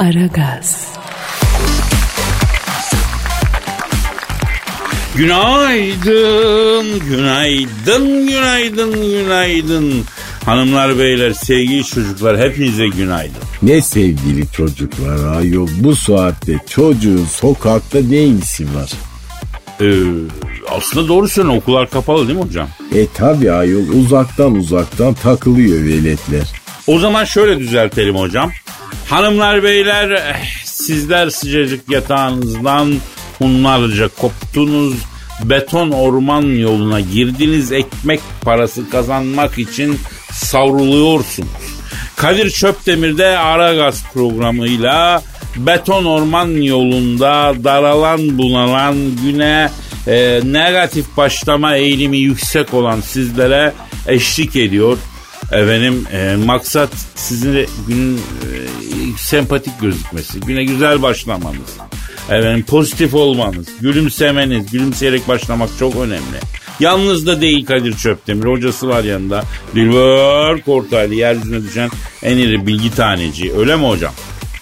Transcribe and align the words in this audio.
Aragaz. 0.00 0.88
Günaydın, 5.16 7.00
günaydın, 7.00 8.28
günaydın, 8.28 8.94
günaydın. 8.94 10.04
Hanımlar, 10.44 10.98
beyler, 10.98 11.32
sevgili 11.32 11.84
çocuklar 11.84 12.38
hepinize 12.38 12.88
günaydın. 12.88 13.42
Ne 13.62 13.82
sevgili 13.82 14.52
çocuklar 14.52 15.36
ayol 15.36 15.68
bu 15.80 15.96
saatte 15.96 16.58
çocuğun 16.68 17.24
sokakta 17.24 17.98
ne 18.00 18.24
işi 18.24 18.64
var? 18.64 18.90
Ee, 19.80 19.92
aslında 20.70 21.08
doğru 21.08 21.28
söylüyorsun 21.28 21.60
okullar 21.60 21.90
kapalı 21.90 22.28
değil 22.28 22.38
mi 22.38 22.44
hocam? 22.44 22.68
E 22.94 23.06
tabi 23.06 23.52
ayol 23.52 23.88
uzaktan 23.88 24.54
uzaktan 24.54 25.14
takılıyor 25.14 25.84
veletler. 25.84 26.52
O 26.86 26.98
zaman 26.98 27.24
şöyle 27.24 27.58
düzeltelim 27.58 28.16
hocam. 28.16 28.50
Hanımlar, 29.10 29.62
beyler 29.62 30.10
eh, 30.10 30.34
sizler 30.64 31.30
sıcacık 31.30 31.90
yatağınızdan 31.90 32.94
hunlarca 33.38 34.08
koptunuz. 34.08 34.94
Beton 35.44 35.90
orman 35.90 36.42
yoluna 36.42 37.00
girdiniz 37.00 37.72
ekmek 37.72 38.20
parası 38.42 38.90
kazanmak 38.90 39.58
için 39.58 39.98
savruluyorsunuz. 40.32 41.48
Kadir 42.16 42.50
Çöpdemir'de 42.50 43.38
Aragaz 43.38 44.04
programıyla 44.14 45.22
beton 45.56 46.04
orman 46.04 46.62
yolunda 46.62 47.54
daralan 47.64 48.38
bunalan 48.38 48.96
güne 49.24 49.70
e, 50.06 50.40
negatif 50.44 51.16
başlama 51.16 51.76
eğilimi 51.76 52.18
yüksek 52.18 52.74
olan 52.74 53.00
sizlere 53.00 53.72
eşlik 54.06 54.56
ediyor. 54.56 54.98
Efendim 55.52 56.06
e, 56.12 56.36
maksat 56.46 56.90
sizin 57.14 57.66
günün 57.88 58.16
e, 58.16 58.20
sempatik 59.18 59.80
gözükmesi, 59.80 60.40
güne 60.40 60.64
güzel 60.64 61.02
başlamanız. 61.02 61.76
Efendim 62.28 62.64
pozitif 62.68 63.14
olmanız, 63.14 63.66
gülümsemeniz, 63.80 64.70
gülümseyerek 64.70 65.28
başlamak 65.28 65.70
çok 65.78 65.96
önemli. 65.96 66.40
Yalnız 66.80 67.26
da 67.26 67.40
değil 67.40 67.66
Kadir 67.66 67.96
Çöptemir. 67.96 68.44
Hocası 68.44 68.88
var 68.88 69.04
yanında. 69.04 69.44
Dilber 69.74 70.62
Kortaylı 70.62 71.14
yeryüzüne 71.14 71.62
düşen 71.62 71.90
en 72.22 72.36
iri 72.36 72.66
bilgi 72.66 72.94
taneci. 72.94 73.52
Öyle 73.56 73.76
mi 73.76 73.88
hocam? 73.88 74.12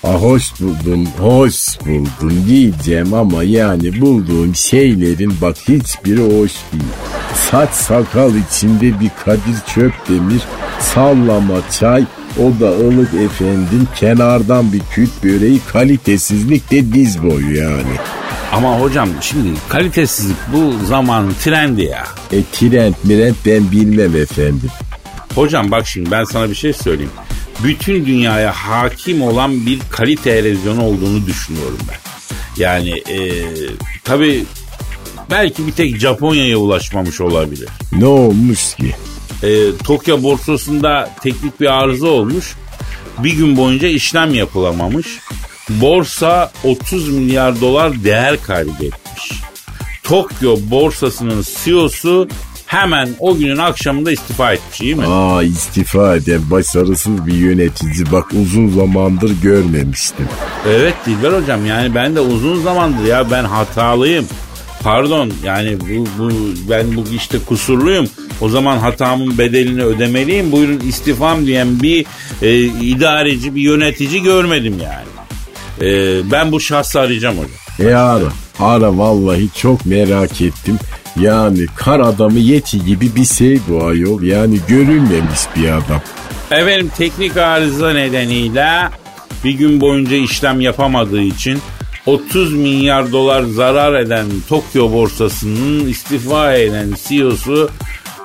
Ah 0.05 0.23
hoş 0.23 0.61
buldum, 0.61 1.07
hoş 1.19 1.55
buldum 1.87 2.45
diyeceğim 2.49 3.15
ama 3.15 3.43
yani 3.43 4.01
bulduğum 4.01 4.55
şeylerin 4.55 5.35
bak 5.41 5.57
hiçbiri 5.57 6.21
hoş 6.21 6.53
değil. 6.73 6.93
Saç 7.51 7.71
sakal 7.71 8.33
içinde 8.35 9.01
bir 9.01 9.11
Kadir 9.25 9.57
Çöpdemir, 9.75 10.43
sallama 10.81 11.61
çay, 11.81 12.05
o 12.39 12.61
da 12.61 12.71
ılık 12.71 13.15
efendim 13.15 13.89
kenardan 13.97 14.73
bir 14.73 14.81
küt 14.95 15.11
böreği 15.25 15.61
kalitesizlik 15.73 16.71
de 16.71 16.93
diz 16.93 17.23
boyu 17.23 17.57
yani. 17.57 17.97
Ama 18.53 18.81
hocam 18.81 19.09
şimdi 19.21 19.49
kalitesizlik 19.69 20.37
bu 20.53 20.87
zamanın 20.87 21.35
trendi 21.45 21.83
ya. 21.83 22.05
E 22.33 22.43
trend 22.53 22.95
mirend 23.05 23.35
ben 23.47 23.71
bilmem 23.71 24.17
efendim. 24.17 24.71
Hocam 25.35 25.71
bak 25.71 25.87
şimdi 25.87 26.11
ben 26.11 26.25
sana 26.25 26.51
bir 26.51 26.55
şey 26.55 26.73
söyleyeyim. 26.73 27.13
Bütün 27.65 28.07
dünyaya 28.07 28.53
hakim 28.53 29.23
olan 29.23 29.67
bir 29.67 29.81
kalite 29.91 30.31
erozyonu 30.31 30.83
olduğunu 30.83 31.27
düşünüyorum 31.27 31.79
ben. 31.89 31.97
Yani 32.63 32.91
e, 32.91 33.45
tabii 34.05 34.45
belki 35.31 35.67
bir 35.67 35.73
tek 35.73 35.97
Japonya'ya 35.97 36.59
ulaşmamış 36.59 37.21
olabilir. 37.21 37.69
Ne 37.93 38.07
olmuş 38.07 38.75
ki? 38.75 38.95
E, 39.43 39.77
Tokyo 39.85 40.23
borsasında 40.23 41.11
teknik 41.23 41.61
bir 41.61 41.79
arıza 41.83 42.07
olmuş. 42.07 42.57
Bir 43.19 43.33
gün 43.33 43.57
boyunca 43.57 43.89
işlem 43.89 44.35
yapılamamış. 44.35 45.07
Borsa 45.71 46.53
30 46.65 47.09
milyar 47.09 47.61
dolar 47.61 48.05
değer 48.05 48.43
kaybetmiş. 48.43 49.33
Tokyo 50.03 50.57
borsasının 50.71 51.45
CEO'su 51.65 52.29
hemen 52.67 53.09
o 53.19 53.37
günün 53.37 53.57
akşamında 53.57 54.11
istifa 54.13 54.53
etmiş 54.53 54.81
iyi 54.81 54.95
mi? 54.95 55.07
Aa 55.07 55.43
istifa 55.43 56.17
eden 56.17 56.51
başarısız 56.51 57.27
bir 57.27 57.35
yönetici 57.35 58.13
bak 58.13 58.27
uzun 58.43 58.69
zamandır 58.69 59.31
görmemiştim. 59.43 60.29
Evet 60.69 60.95
Dilber 61.07 61.33
hocam 61.43 61.67
yani 61.67 61.95
ben 61.95 62.17
de 62.17 62.21
uzun 62.21 62.63
zamandır 62.63 63.05
ya 63.05 63.31
ben 63.31 63.45
hatalıyım. 63.45 64.27
Pardon 64.83 65.33
yani 65.45 65.77
bu, 65.81 66.07
bu 66.19 66.31
ben 66.71 66.97
bu 66.97 67.05
işte 67.15 67.39
kusurluyum. 67.47 68.07
O 68.41 68.49
zaman 68.49 68.79
hatamın 68.79 69.39
bedelini 69.39 69.83
ödemeliyim. 69.83 70.53
Buyurun 70.53 70.81
istifam 70.81 71.47
diyen 71.47 71.83
bir 71.83 72.07
e, 72.43 72.61
idareci, 72.65 73.55
bir 73.55 73.63
yönetici 73.63 74.23
görmedim 74.23 74.81
yani. 74.83 75.09
E, 75.81 76.21
ben 76.31 76.53
bu 76.53 76.61
şahsı 76.61 77.01
arayacağım 77.01 77.37
hocam. 77.39 77.91
E 77.91 77.95
ara, 77.95 78.33
ara 78.61 78.99
vallahi 78.99 79.49
çok 79.57 79.87
merak 79.87 80.41
ettim. 80.41 80.79
Yani 81.21 81.67
kar 81.77 82.01
adamı 82.01 82.39
yeti 82.39 82.85
gibi 82.85 83.17
bir 83.17 83.25
şey 83.25 83.61
bu 83.69 83.85
ayol. 83.85 84.23
Yani 84.23 84.59
görülmemiş 84.69 85.41
bir 85.57 85.69
adam. 85.69 86.03
Efendim 86.51 86.91
teknik 86.97 87.37
arıza 87.37 87.93
nedeniyle 87.93 88.89
bir 89.45 89.51
gün 89.51 89.81
boyunca 89.81 90.17
işlem 90.17 90.61
yapamadığı 90.61 91.23
için 91.23 91.59
30 92.07 92.53
milyar 92.53 93.13
dolar 93.13 93.43
zarar 93.43 94.01
eden 94.01 94.27
Tokyo 94.49 94.93
borsasının 94.93 95.89
istifa 95.89 96.55
eden 96.55 96.95
CEO'su 97.09 97.71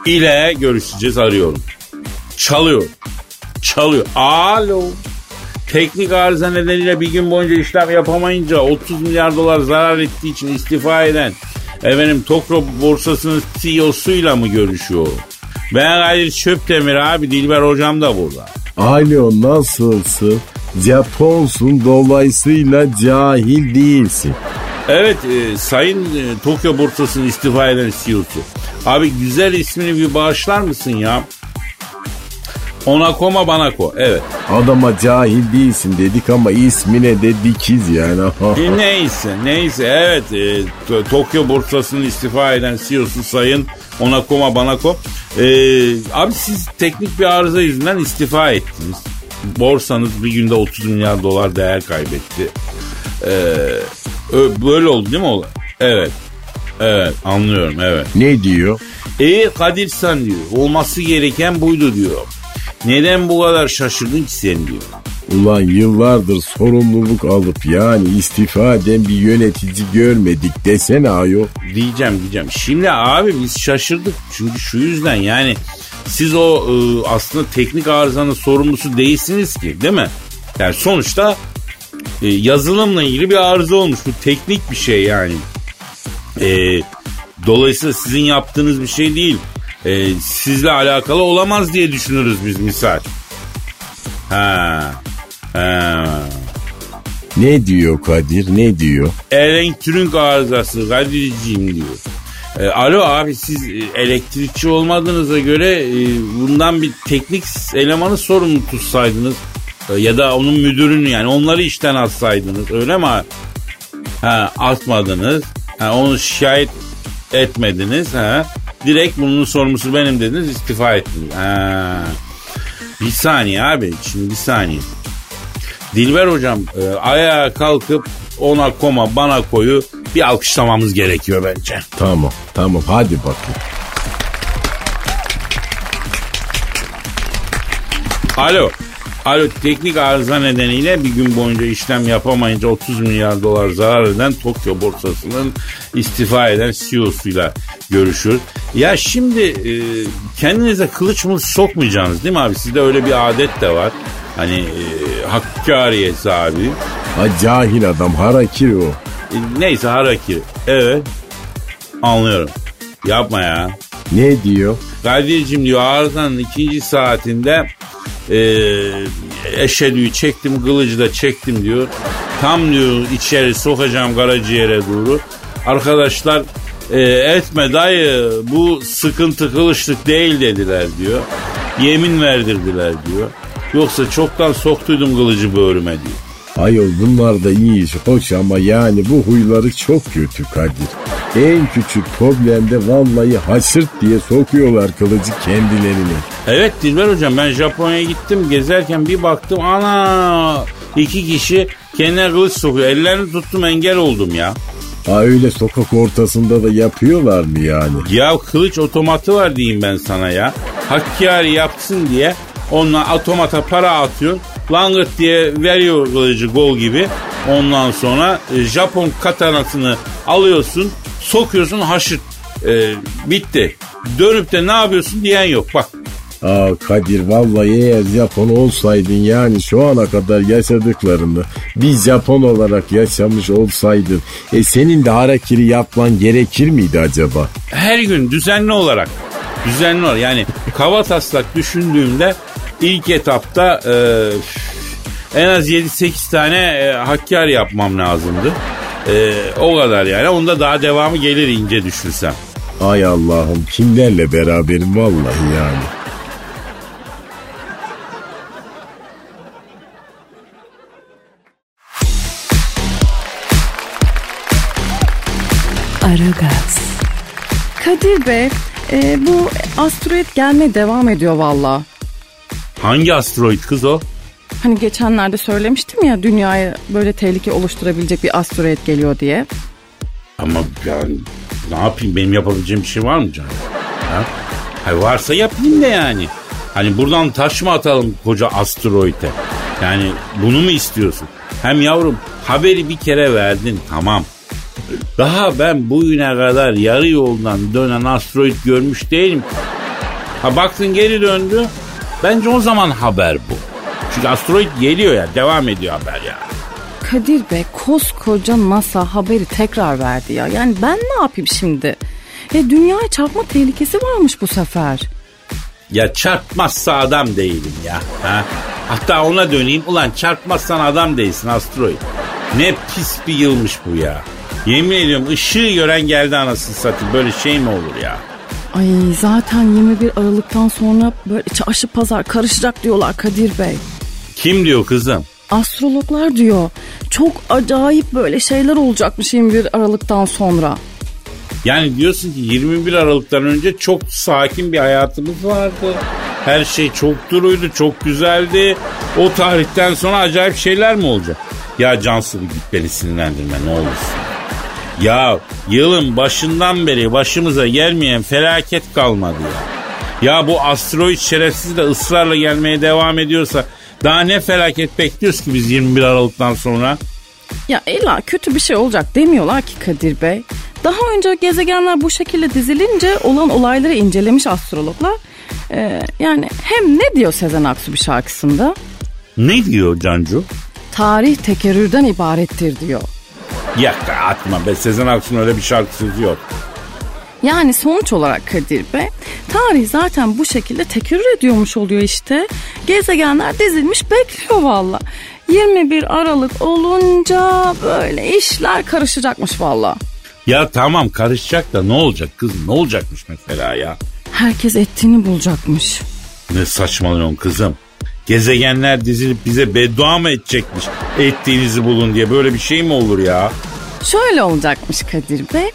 ile 0.06 0.54
görüşeceğiz 0.60 1.18
arıyorum. 1.18 1.62
Çalıyor. 2.38 2.84
Çalıyor. 3.62 4.06
Alo. 4.16 4.84
Teknik 5.72 6.12
arıza 6.12 6.50
nedeniyle 6.52 7.00
bir 7.00 7.12
gün 7.12 7.32
boyunca 7.32 7.56
işlem 7.56 7.92
yapamayınca 7.92 8.58
30 8.58 9.02
milyar 9.02 9.36
dolar 9.36 9.60
zarar 9.60 9.98
ettiği 9.98 10.32
için 10.32 10.56
istifa 10.56 11.04
eden 11.04 11.34
efendim 11.84 12.24
Tokyo 12.28 12.64
borsasının 12.82 13.44
CEO'suyla 13.60 14.36
mı 14.36 14.48
görüşüyor? 14.48 15.08
Ben 15.76 16.02
Kadir 16.02 16.32
Çöptemir 16.32 16.96
abi 16.96 17.32
Dilber 17.32 17.62
hocam 17.62 18.02
da 18.02 18.18
burada. 18.18 18.46
Alo 18.78 19.32
nasılsın? 19.42 20.40
Japonsun 20.86 21.86
dolayısıyla 21.86 22.86
cahil 23.04 23.76
değilsin. 23.76 24.34
Evet 24.90 25.18
e, 25.26 25.58
sayın 25.58 26.06
e, 26.06 26.40
Tokyo 26.44 26.78
borsasının 26.78 27.28
istifa 27.28 27.68
eden 27.70 27.94
CEO'su. 28.06 28.40
Abi 28.86 29.10
güzel 29.12 29.54
ismini 29.54 29.98
bir 29.98 30.14
bağışlar 30.14 30.62
mısın 30.62 30.92
ya? 30.98 31.24
Onakoma 32.86 33.48
Banako 33.48 33.94
evet. 33.98 34.22
Adama 34.52 35.00
cahil 35.00 35.54
değilsin 35.54 35.96
dedik 35.98 36.30
ama 36.30 36.52
ismine 36.52 37.22
de 37.22 37.34
dikiz 37.44 37.90
yani. 37.90 38.22
E, 38.58 38.78
neyse 38.78 39.36
neyse 39.44 39.84
evet 39.86 40.34
e, 40.34 40.62
T- 40.88 41.04
Tokyo 41.10 41.50
borsasının 41.50 42.06
istifa 42.06 42.54
eden 42.54 42.80
CEO'su 42.88 43.24
sayın 43.24 43.68
Onakoma 44.00 44.56
Banako. 44.56 44.98
E, 45.40 45.44
abi 46.14 46.34
siz 46.34 46.68
teknik 46.78 47.20
bir 47.20 47.26
arıza 47.26 47.62
yüzünden 47.62 47.98
istifa 47.98 48.52
ettiniz. 48.52 48.98
Borsanız 49.60 50.24
bir 50.24 50.34
günde 50.34 50.54
30 50.54 50.86
milyar 50.86 51.24
dolar 51.24 51.56
değer 51.56 51.82
kaybetti. 51.82 52.50
E, 53.28 53.30
ö- 54.36 54.52
böyle 54.66 54.88
oldu 54.88 55.12
değil 55.12 55.22
mi 55.24 55.28
olay? 55.30 55.50
Evet. 55.80 56.12
Evet 56.80 57.14
anlıyorum 57.26 57.80
evet. 57.80 58.08
ne 58.16 58.44
diyor? 58.44 58.80
Eğer 59.20 59.54
Kadir 59.54 59.88
sen 59.88 60.26
diyor 60.26 60.38
olması 60.56 61.02
gereken 61.02 61.62
buydu 61.62 61.96
diyor. 61.96 62.12
Neden 62.86 63.30
bu 63.30 63.42
kadar 63.42 63.68
şaşırdın 63.68 64.24
ki 64.24 64.32
sen 64.32 64.68
diyor. 64.68 64.82
Ulan 65.36 65.62
yıllardır 65.62 66.42
sorumluluk 66.42 67.26
alıp 67.26 67.66
yani 67.66 68.18
istifa 68.18 68.76
eden 68.76 69.08
bir 69.08 69.14
yönetici 69.16 69.86
görmedik 69.94 70.66
desene 70.66 71.10
ayol. 71.10 71.48
Diyeceğim 71.76 72.20
diyeceğim. 72.22 72.48
Şimdi 72.52 72.92
abi 72.92 73.34
biz 73.44 73.60
şaşırdık. 73.60 74.14
Çünkü 74.32 74.60
şu 74.60 74.78
yüzden 74.78 75.16
yani 75.16 75.56
siz 76.08 76.36
o 76.36 76.66
e, 76.70 77.08
aslında 77.08 77.46
teknik 77.56 77.88
arızanın 77.88 78.34
sorumlusu 78.34 78.98
değilsiniz 78.98 79.54
ki 79.54 79.82
değil 79.82 79.94
mi? 79.94 80.08
Yani 80.60 80.74
sonuçta 80.74 81.38
e, 82.22 82.28
yazılımla 82.28 83.04
ilgili 83.04 83.30
bir 83.30 83.36
arıza 83.36 83.76
olmuş. 83.76 84.00
Bu 84.08 84.10
teknik 84.24 84.72
bir 84.72 84.76
şey 84.76 85.04
yani. 85.04 85.34
E, 86.42 86.80
dolayısıyla 87.46 87.94
sizin 87.94 88.22
yaptığınız 88.22 88.82
bir 88.82 88.88
şey 88.88 89.16
değil. 89.16 89.38
E, 89.86 90.14
sizle 90.14 90.72
alakalı 90.72 91.22
olamaz 91.22 91.74
diye 91.74 91.92
düşünürüz 91.92 92.38
biz 92.46 92.60
misal. 92.60 93.00
Ha. 94.30 94.92
Ha. 95.54 96.06
Ne 97.38 97.66
diyor 97.66 98.02
Kadir 98.02 98.56
ne 98.58 98.80
diyor? 98.80 99.10
elektrik 99.32 100.16
arızası 100.16 100.90
Kadir'ciğim 100.90 101.76
diyor. 101.76 101.88
E, 102.60 102.68
alo 102.68 103.02
abi 103.02 103.36
siz 103.36 103.64
e, 103.64 104.02
elektrikçi 104.02 104.70
olmadığınıza 104.70 105.40
göre 105.40 105.84
e, 105.84 106.06
bundan 106.42 106.82
bir 106.82 106.92
teknik 107.08 107.44
elemanı 107.74 108.18
sorumlu 108.18 108.60
tutsaydınız. 108.72 109.36
E, 109.90 109.94
ya 109.94 110.18
da 110.18 110.36
onun 110.36 110.54
müdürünü 110.54 111.10
yani 111.10 111.28
onları 111.28 111.62
işten 111.62 111.96
atsaydınız 111.96 112.72
öyle 112.72 112.98
mi? 112.98 113.06
Ha, 114.22 114.52
atmadınız. 114.58 115.44
Ha, 115.80 115.94
onu 115.94 116.20
şikayet 116.20 116.70
etmediniz. 117.34 118.14
Ha. 118.14 118.46
Direkt 118.86 119.18
bunun 119.18 119.46
sorumlusu 119.46 119.94
benim 119.94 120.20
dediniz 120.20 120.50
istifa 120.50 120.94
ettiniz. 120.96 121.36
Ha. 121.36 122.00
Bir 123.02 123.12
saniye 123.12 123.64
abi 123.64 123.94
şimdi 124.12 124.30
bir 124.30 124.36
saniye. 124.36 124.80
Dilber 125.96 126.28
hocam 126.28 126.60
e, 126.82 126.90
ayağa 126.94 127.54
kalkıp 127.54 128.08
ona 128.40 128.72
koma 128.82 129.16
bana 129.16 129.42
koyu 129.52 129.84
bir 130.16 130.28
alkışlamamız 130.28 130.94
gerekiyor 130.94 131.44
bence. 131.44 131.80
Tamam 131.98 132.32
tamam 132.54 132.84
hadi 132.88 133.18
bakayım. 133.18 133.60
Alo. 138.38 138.70
Alo 139.26 139.48
teknik 139.62 139.98
arıza 139.98 140.40
nedeniyle 140.40 141.04
bir 141.04 141.10
gün 141.10 141.36
boyunca 141.36 141.66
işlem 141.66 142.08
yapamayınca 142.08 142.68
30 142.68 143.00
milyar 143.00 143.44
dolar 143.44 143.70
zarar 143.70 144.04
eden 144.04 144.34
Tokyo 144.34 144.82
borsasının 144.82 145.54
istifa 145.96 146.50
eden 146.50 146.72
CEO'suyla 146.72 147.54
görüşür. 147.90 148.40
Ya 148.76 148.98
şimdi 148.98 149.42
e, 149.42 149.74
kendinize 150.40 150.88
kılıç 150.88 151.26
mı 151.26 151.40
sokmayacaksınız 151.40 152.24
değil 152.24 152.34
mi 152.34 152.40
abi? 152.40 152.56
Sizde 152.56 152.82
öyle 152.82 153.06
bir 153.06 153.30
adet 153.30 153.62
de 153.62 153.70
var. 153.70 153.92
Hani 154.36 154.56
e, 154.60 155.26
Hakkari'yesi 155.28 156.32
abi. 156.32 156.70
Ha 157.16 157.26
cahil 157.42 157.90
adam 157.90 158.16
harakiri 158.16 158.76
o. 158.76 158.88
E, 159.34 159.38
neyse 159.60 159.88
harakiri. 159.88 160.40
Evet. 160.68 161.04
Anlıyorum. 162.02 162.50
Yapma 163.08 163.42
ya. 163.42 163.70
Ne 164.12 164.44
diyor? 164.44 164.78
Kadir'cim 165.04 165.66
diyor 165.66 165.82
arızanın 165.82 166.38
ikinci 166.38 166.82
saatinde 166.82 167.68
e, 168.30 168.38
eşedüyü 169.58 170.12
çektim 170.12 170.64
kılıcı 170.64 171.00
da 171.00 171.12
çektim 171.14 171.64
diyor. 171.64 171.88
Tam 172.42 172.74
diyor 172.74 173.06
içeri 173.14 173.54
sokacağım 173.54 174.16
karaciğere 174.16 174.80
doğru. 174.82 175.20
Arkadaşlar 175.66 176.44
e, 176.92 177.02
etme 177.02 177.74
dayı 177.74 178.32
bu 178.44 178.82
sıkıntı 178.82 179.54
kılıçlık 179.54 180.08
değil 180.08 180.42
dediler 180.42 180.88
diyor. 181.00 181.22
Yemin 181.82 182.22
verdirdiler 182.22 182.94
diyor. 183.06 183.30
Yoksa 183.74 184.10
çoktan 184.10 184.54
soktuydum 184.54 185.16
kılıcı 185.16 185.56
böğrüme 185.56 185.92
diyor. 185.92 186.24
Ayol 186.58 186.90
bunlar 187.02 187.44
da 187.44 187.52
iyi 187.52 187.84
iş 187.84 187.96
hoş 188.06 188.32
ama 188.32 188.60
yani 188.60 189.04
bu 189.10 189.32
huyları 189.32 189.72
çok 189.72 190.14
kötü 190.14 190.44
Kadir. 190.44 191.03
En 191.36 191.68
küçük 191.74 192.06
problemde 192.20 192.78
vallahi 192.88 193.38
haşırt 193.38 193.90
diye 194.02 194.20
sokuyorlar 194.20 194.92
kılıcı 195.00 195.32
kendilerine. 195.46 196.18
Evet 196.48 196.74
Dilber 196.82 197.08
hocam 197.08 197.38
ben 197.38 197.52
Japonya'ya 197.52 198.04
gittim 198.04 198.48
gezerken 198.50 199.08
bir 199.08 199.24
baktım 199.24 199.60
ana 199.62 200.66
iki 200.96 201.26
kişi 201.26 201.68
kendine 201.98 202.30
kılıç 202.32 202.54
sokuyor. 202.54 202.88
Ellerini 202.88 203.32
tuttum 203.32 203.66
engel 203.66 203.98
oldum 203.98 204.36
ya. 204.36 204.54
Ha 205.06 205.22
öyle 205.22 205.52
sokak 205.52 205.94
ortasında 205.94 206.64
da 206.64 206.70
yapıyorlar 206.70 207.44
mı 207.44 207.60
yani? 207.60 207.94
Ya 208.12 208.38
kılıç 208.52 208.80
otomatı 208.80 209.34
var 209.34 209.56
diyeyim 209.56 209.82
ben 209.82 209.98
sana 209.98 210.30
ya. 210.30 210.54
Hakkari 210.90 211.52
yapsın 211.52 212.08
diye 212.10 212.36
onunla 212.72 213.16
otomata 213.16 213.62
para 213.62 213.92
atıyor. 213.92 214.38
Langırt 214.72 215.18
diye 215.18 215.62
veriyor 215.62 216.06
kılıcı 216.06 216.48
gol 216.48 216.78
gibi. 216.78 217.08
Ondan 217.50 217.92
sonra 217.92 218.40
e, 218.56 218.64
Japon 218.64 219.12
katanasını 219.22 219.96
alıyorsun 220.28 220.92
sokuyorsun 221.20 221.82
haşırt. 221.82 222.22
E, 222.66 222.94
bitti. 223.26 223.76
Dönüp 224.20 224.52
de 224.52 224.68
ne 224.68 224.72
yapıyorsun 224.72 225.24
diyen 225.24 225.44
yok 225.44 225.68
bak. 225.74 225.90
Aa 226.44 226.76
Kadir 226.88 227.28
vallahi 227.28 227.70
eğer 227.70 228.04
Japon 228.04 228.50
olsaydın 228.50 229.14
yani 229.14 229.62
şu 229.62 229.84
ana 229.84 230.06
kadar 230.06 230.40
yaşadıklarını 230.40 231.44
bir 231.76 231.94
Japon 231.94 232.42
olarak 232.42 232.92
yaşamış 232.92 233.50
olsaydın 233.50 234.22
e 234.54 234.64
senin 234.64 235.06
de 235.06 235.10
harakiri 235.10 235.66
yapman 235.66 236.20
gerekir 236.20 236.70
miydi 236.70 237.00
acaba? 237.00 237.50
Her 237.72 238.00
gün 238.00 238.32
düzenli 238.32 238.72
olarak 238.72 239.10
düzenli 239.68 240.06
olarak 240.06 240.20
yani 240.20 240.46
kava 240.78 241.04
taslak 241.04 241.56
düşündüğümde 241.56 242.36
ilk 242.82 243.10
etapta 243.10 243.80
e, 243.86 243.94
en 245.36 245.48
az 245.48 245.70
7-8 245.70 246.32
tane 246.32 246.58
e, 246.58 246.92
hakkar 246.94 247.48
yapmam 247.48 247.98
lazımdı. 247.98 248.54
E, 249.08 249.34
o 249.60 249.78
kadar 249.78 250.06
yani. 250.06 250.30
Onda 250.30 250.60
daha 250.60 250.82
devamı 250.82 251.18
gelir 251.18 251.48
ince 251.48 251.84
düşünsem. 251.84 252.34
Ay 252.82 253.06
Allah'ım 253.06 253.66
kimlerle 253.72 254.32
beraberim 254.32 254.96
vallahi 254.96 255.56
yani. 255.56 255.84
Aragaz. 266.04 266.80
Kadir 267.86 268.28
Bey, 268.28 268.50
e, 268.92 269.28
bu 269.28 269.50
asteroid 269.78 270.26
gelmeye 270.36 270.74
devam 270.74 271.10
ediyor 271.10 271.36
valla. 271.36 271.82
Hangi 272.82 273.14
asteroid 273.14 273.60
kız 273.60 273.86
o? 273.86 274.00
Hani 274.64 274.80
geçenlerde 274.80 275.38
söylemiştim 275.38 276.04
ya 276.04 276.24
dünyaya 276.24 276.76
böyle 276.90 277.14
tehlike 277.14 277.52
oluşturabilecek 277.52 278.24
bir 278.24 278.40
asteroid 278.40 278.78
geliyor 278.86 279.20
diye. 279.20 279.46
Ama 280.38 280.60
yani 280.86 281.16
ne 281.72 281.78
yapayım 281.78 282.16
benim 282.16 282.34
yapabileceğim 282.34 282.82
bir 282.82 282.88
şey 282.88 283.04
var 283.04 283.18
mı 283.18 283.32
canım? 283.34 283.50
Ha? 284.12 284.24
Hayır, 284.86 284.98
varsa 284.98 285.34
yapayım 285.34 285.82
da 285.82 285.88
yani. 285.88 286.28
Hani 286.74 286.98
buradan 286.98 287.32
taş 287.32 287.62
mı 287.62 287.72
atalım 287.72 288.16
koca 288.24 288.48
asteroide? 288.48 289.30
Yani 289.82 290.12
bunu 290.44 290.62
mu 290.62 290.70
istiyorsun? 290.70 291.28
Hem 291.62 291.82
yavrum 291.82 292.18
haberi 292.46 292.90
bir 292.90 292.98
kere 292.98 293.34
verdin 293.34 293.80
tamam. 293.90 294.24
Daha 295.18 295.60
ben 295.60 295.90
bugüne 295.90 296.36
kadar 296.36 296.74
yarı 296.74 297.08
yoldan 297.08 297.74
dönen 297.74 298.06
asteroid 298.06 298.56
görmüş 298.66 299.12
değilim. 299.12 299.44
Ha 300.42 300.56
baktın 300.56 300.94
geri 300.94 301.22
döndü. 301.22 301.66
Bence 302.24 302.50
o 302.50 302.60
zaman 302.60 302.92
haber 302.92 303.38
bu. 303.50 303.73
Çünkü 304.16 304.28
asteroid 304.28 304.68
geliyor 304.82 305.14
ya 305.14 305.28
devam 305.36 305.70
ediyor 305.70 306.00
haber 306.00 306.22
ya. 306.22 306.40
Kadir 307.12 307.42
Bey 307.52 307.66
koskoca 307.72 308.70
NASA 308.70 309.06
haberi 309.06 309.46
tekrar 309.46 310.00
verdi 310.00 310.34
ya. 310.34 310.48
Yani 310.48 310.76
ben 310.82 310.98
ne 310.98 311.22
yapayım 311.22 311.48
şimdi? 311.48 311.96
Ya 312.54 312.70
dünyaya 312.70 313.08
çarpma 313.08 313.44
tehlikesi 313.44 313.98
varmış 313.98 314.42
bu 314.42 314.48
sefer. 314.48 315.00
Ya 315.92 316.14
çarpmazsa 316.14 316.94
adam 316.94 317.36
değilim 317.36 317.74
ya. 317.86 318.00
Ha? 318.22 318.44
Hatta 318.90 319.24
ona 319.24 319.52
döneyim. 319.52 319.84
Ulan 319.88 320.12
çarpmazsan 320.16 320.80
adam 320.80 321.18
değilsin 321.18 321.48
asteroid. 321.48 321.98
Ne 322.58 322.76
pis 322.96 323.18
bir 323.28 323.34
yılmış 323.34 323.80
bu 323.86 323.96
ya. 323.96 324.22
Yemin 324.66 324.96
ediyorum 324.96 325.28
ışığı 325.30 325.70
gören 325.70 326.02
geldi 326.08 326.38
anasını 326.38 326.76
satayım. 326.76 327.14
Böyle 327.14 327.32
şey 327.32 327.60
mi 327.60 327.70
olur 327.70 327.96
ya? 328.04 328.18
Ay 328.74 328.86
zaten 329.20 329.62
21 329.64 330.12
Aralık'tan 330.18 330.68
sonra 330.68 331.12
böyle 331.26 331.44
çarşı 331.54 331.88
pazar 331.88 332.24
karışacak 332.24 332.84
diyorlar 332.84 333.18
Kadir 333.18 333.60
Bey. 333.60 333.78
Kim 334.36 334.66
diyor 334.66 334.86
kızım? 334.86 335.26
Astrologlar 335.52 336.36
diyor. 336.36 336.70
Çok 337.10 337.32
acayip 337.50 338.14
böyle 338.14 338.40
şeyler 338.40 338.76
olacakmış 338.76 339.34
21 339.34 339.78
Aralık'tan 339.78 340.26
sonra. 340.26 340.78
Yani 341.66 341.98
diyorsun 341.98 342.34
ki 342.34 342.40
21 342.40 342.94
Aralık'tan 342.94 343.46
önce 343.46 343.78
çok 343.78 344.02
sakin 344.10 344.74
bir 344.74 344.78
hayatımız 344.78 345.46
vardı. 345.46 345.96
Her 346.46 346.66
şey 346.66 346.92
çok 346.92 347.16
duruydu, 347.32 347.70
çok 347.76 348.02
güzeldi. 348.02 348.78
O 349.18 349.34
tarihten 349.34 349.94
sonra 349.94 350.18
acayip 350.18 350.56
şeyler 350.56 350.96
mi 350.96 351.06
olacak? 351.06 351.38
Ya 351.80 352.02
Cansu 352.02 352.42
bir 352.42 352.46
git 352.46 352.64
beni 352.74 352.90
sinirlendirme 352.90 353.58
ne 353.66 353.72
olursun. 353.72 354.14
Ya 355.02 355.40
yılın 355.70 356.18
başından 356.18 356.88
beri 356.88 357.12
başımıza 357.12 357.68
gelmeyen 357.68 358.22
felaket 358.22 358.84
kalmadı 358.96 359.38
ya. 359.42 359.74
Ya 360.34 360.48
bu 360.48 360.62
asteroid 360.62 361.18
şerefsiz 361.18 361.78
de 361.78 361.82
ısrarla 361.82 362.36
gelmeye 362.36 362.82
devam 362.82 363.20
ediyorsa 363.20 363.66
daha 364.04 364.22
ne 364.22 364.40
felaket 364.40 365.00
bekliyoruz 365.00 365.42
ki 365.42 365.54
biz 365.54 365.72
21 365.72 366.04
Aralık'tan 366.04 366.54
sonra? 366.54 366.98
Ya 367.68 367.82
illa 367.88 368.22
kötü 368.22 368.56
bir 368.56 368.60
şey 368.60 368.76
olacak 368.76 369.16
demiyorlar 369.16 369.62
ki 369.62 369.74
Kadir 369.80 370.22
Bey. 370.22 370.44
Daha 370.84 370.98
önce 371.18 371.38
gezegenler 371.42 372.02
bu 372.02 372.10
şekilde 372.10 372.54
dizilince 372.54 373.18
olan 373.18 373.50
olayları 373.50 373.94
incelemiş 373.94 374.48
astrologlar. 374.48 375.14
Ee, 375.72 376.02
yani 376.20 376.50
hem 376.64 376.98
ne 376.98 377.16
diyor 377.16 377.34
Sezen 377.34 377.64
Aksu 377.64 377.94
bir 377.94 377.98
şarkısında? 377.98 378.76
Ne 379.38 379.66
diyor 379.66 380.00
Cancu? 380.00 380.44
Tarih 380.92 381.36
tekerrürden 381.36 382.06
ibarettir 382.06 382.80
diyor. 382.80 383.02
Ya 383.80 383.96
atma 384.30 384.66
be 384.66 384.76
Sezen 384.76 385.08
Aksu'nun 385.08 385.40
öyle 385.40 385.58
bir 385.58 385.62
şarkısı 385.62 386.06
yok. 386.06 386.38
Yani 387.44 387.74
sonuç 387.74 388.14
olarak 388.14 388.48
Kadir 388.48 388.86
Bey 388.94 389.08
tarih 389.54 389.90
zaten 389.90 390.38
bu 390.38 390.46
şekilde 390.46 390.86
tekerrür 390.86 391.38
ediyormuş 391.38 391.78
oluyor 391.78 392.02
işte. 392.02 392.48
Gezegenler 392.88 393.60
dizilmiş 393.60 394.12
bekliyor 394.12 394.62
valla. 394.62 395.00
21 395.50 396.16
Aralık 396.20 396.62
olunca 396.62 397.74
böyle 397.84 398.38
işler 398.38 398.86
karışacakmış 398.86 399.62
valla. 399.62 399.96
Ya 400.48 400.70
tamam 400.70 401.10
karışacak 401.10 401.74
da 401.74 401.84
ne 401.84 401.94
olacak 401.94 402.30
kızım 402.38 402.68
ne 402.68 402.72
olacakmış 402.72 403.26
mesela 403.30 403.76
ya? 403.76 403.98
Herkes 404.32 404.76
ettiğini 404.76 405.26
bulacakmış. 405.26 406.02
Ne 406.54 406.66
saçmalıyorsun 406.66 407.36
kızım? 407.36 407.78
Gezegenler 408.26 409.06
dizilip 409.06 409.38
bize 409.46 409.76
beddua 409.76 410.18
mı 410.18 410.30
edecekmiş? 410.30 410.86
Ettiğinizi 411.20 411.86
bulun 411.86 412.14
diye 412.14 412.30
böyle 412.30 412.54
bir 412.54 412.60
şey 412.60 412.84
mi 412.84 412.94
olur 412.94 413.20
ya? 413.20 413.52
Şöyle 414.04 414.44
olacakmış 414.44 415.02
Kadir 415.02 415.46
Bey. 415.54 415.72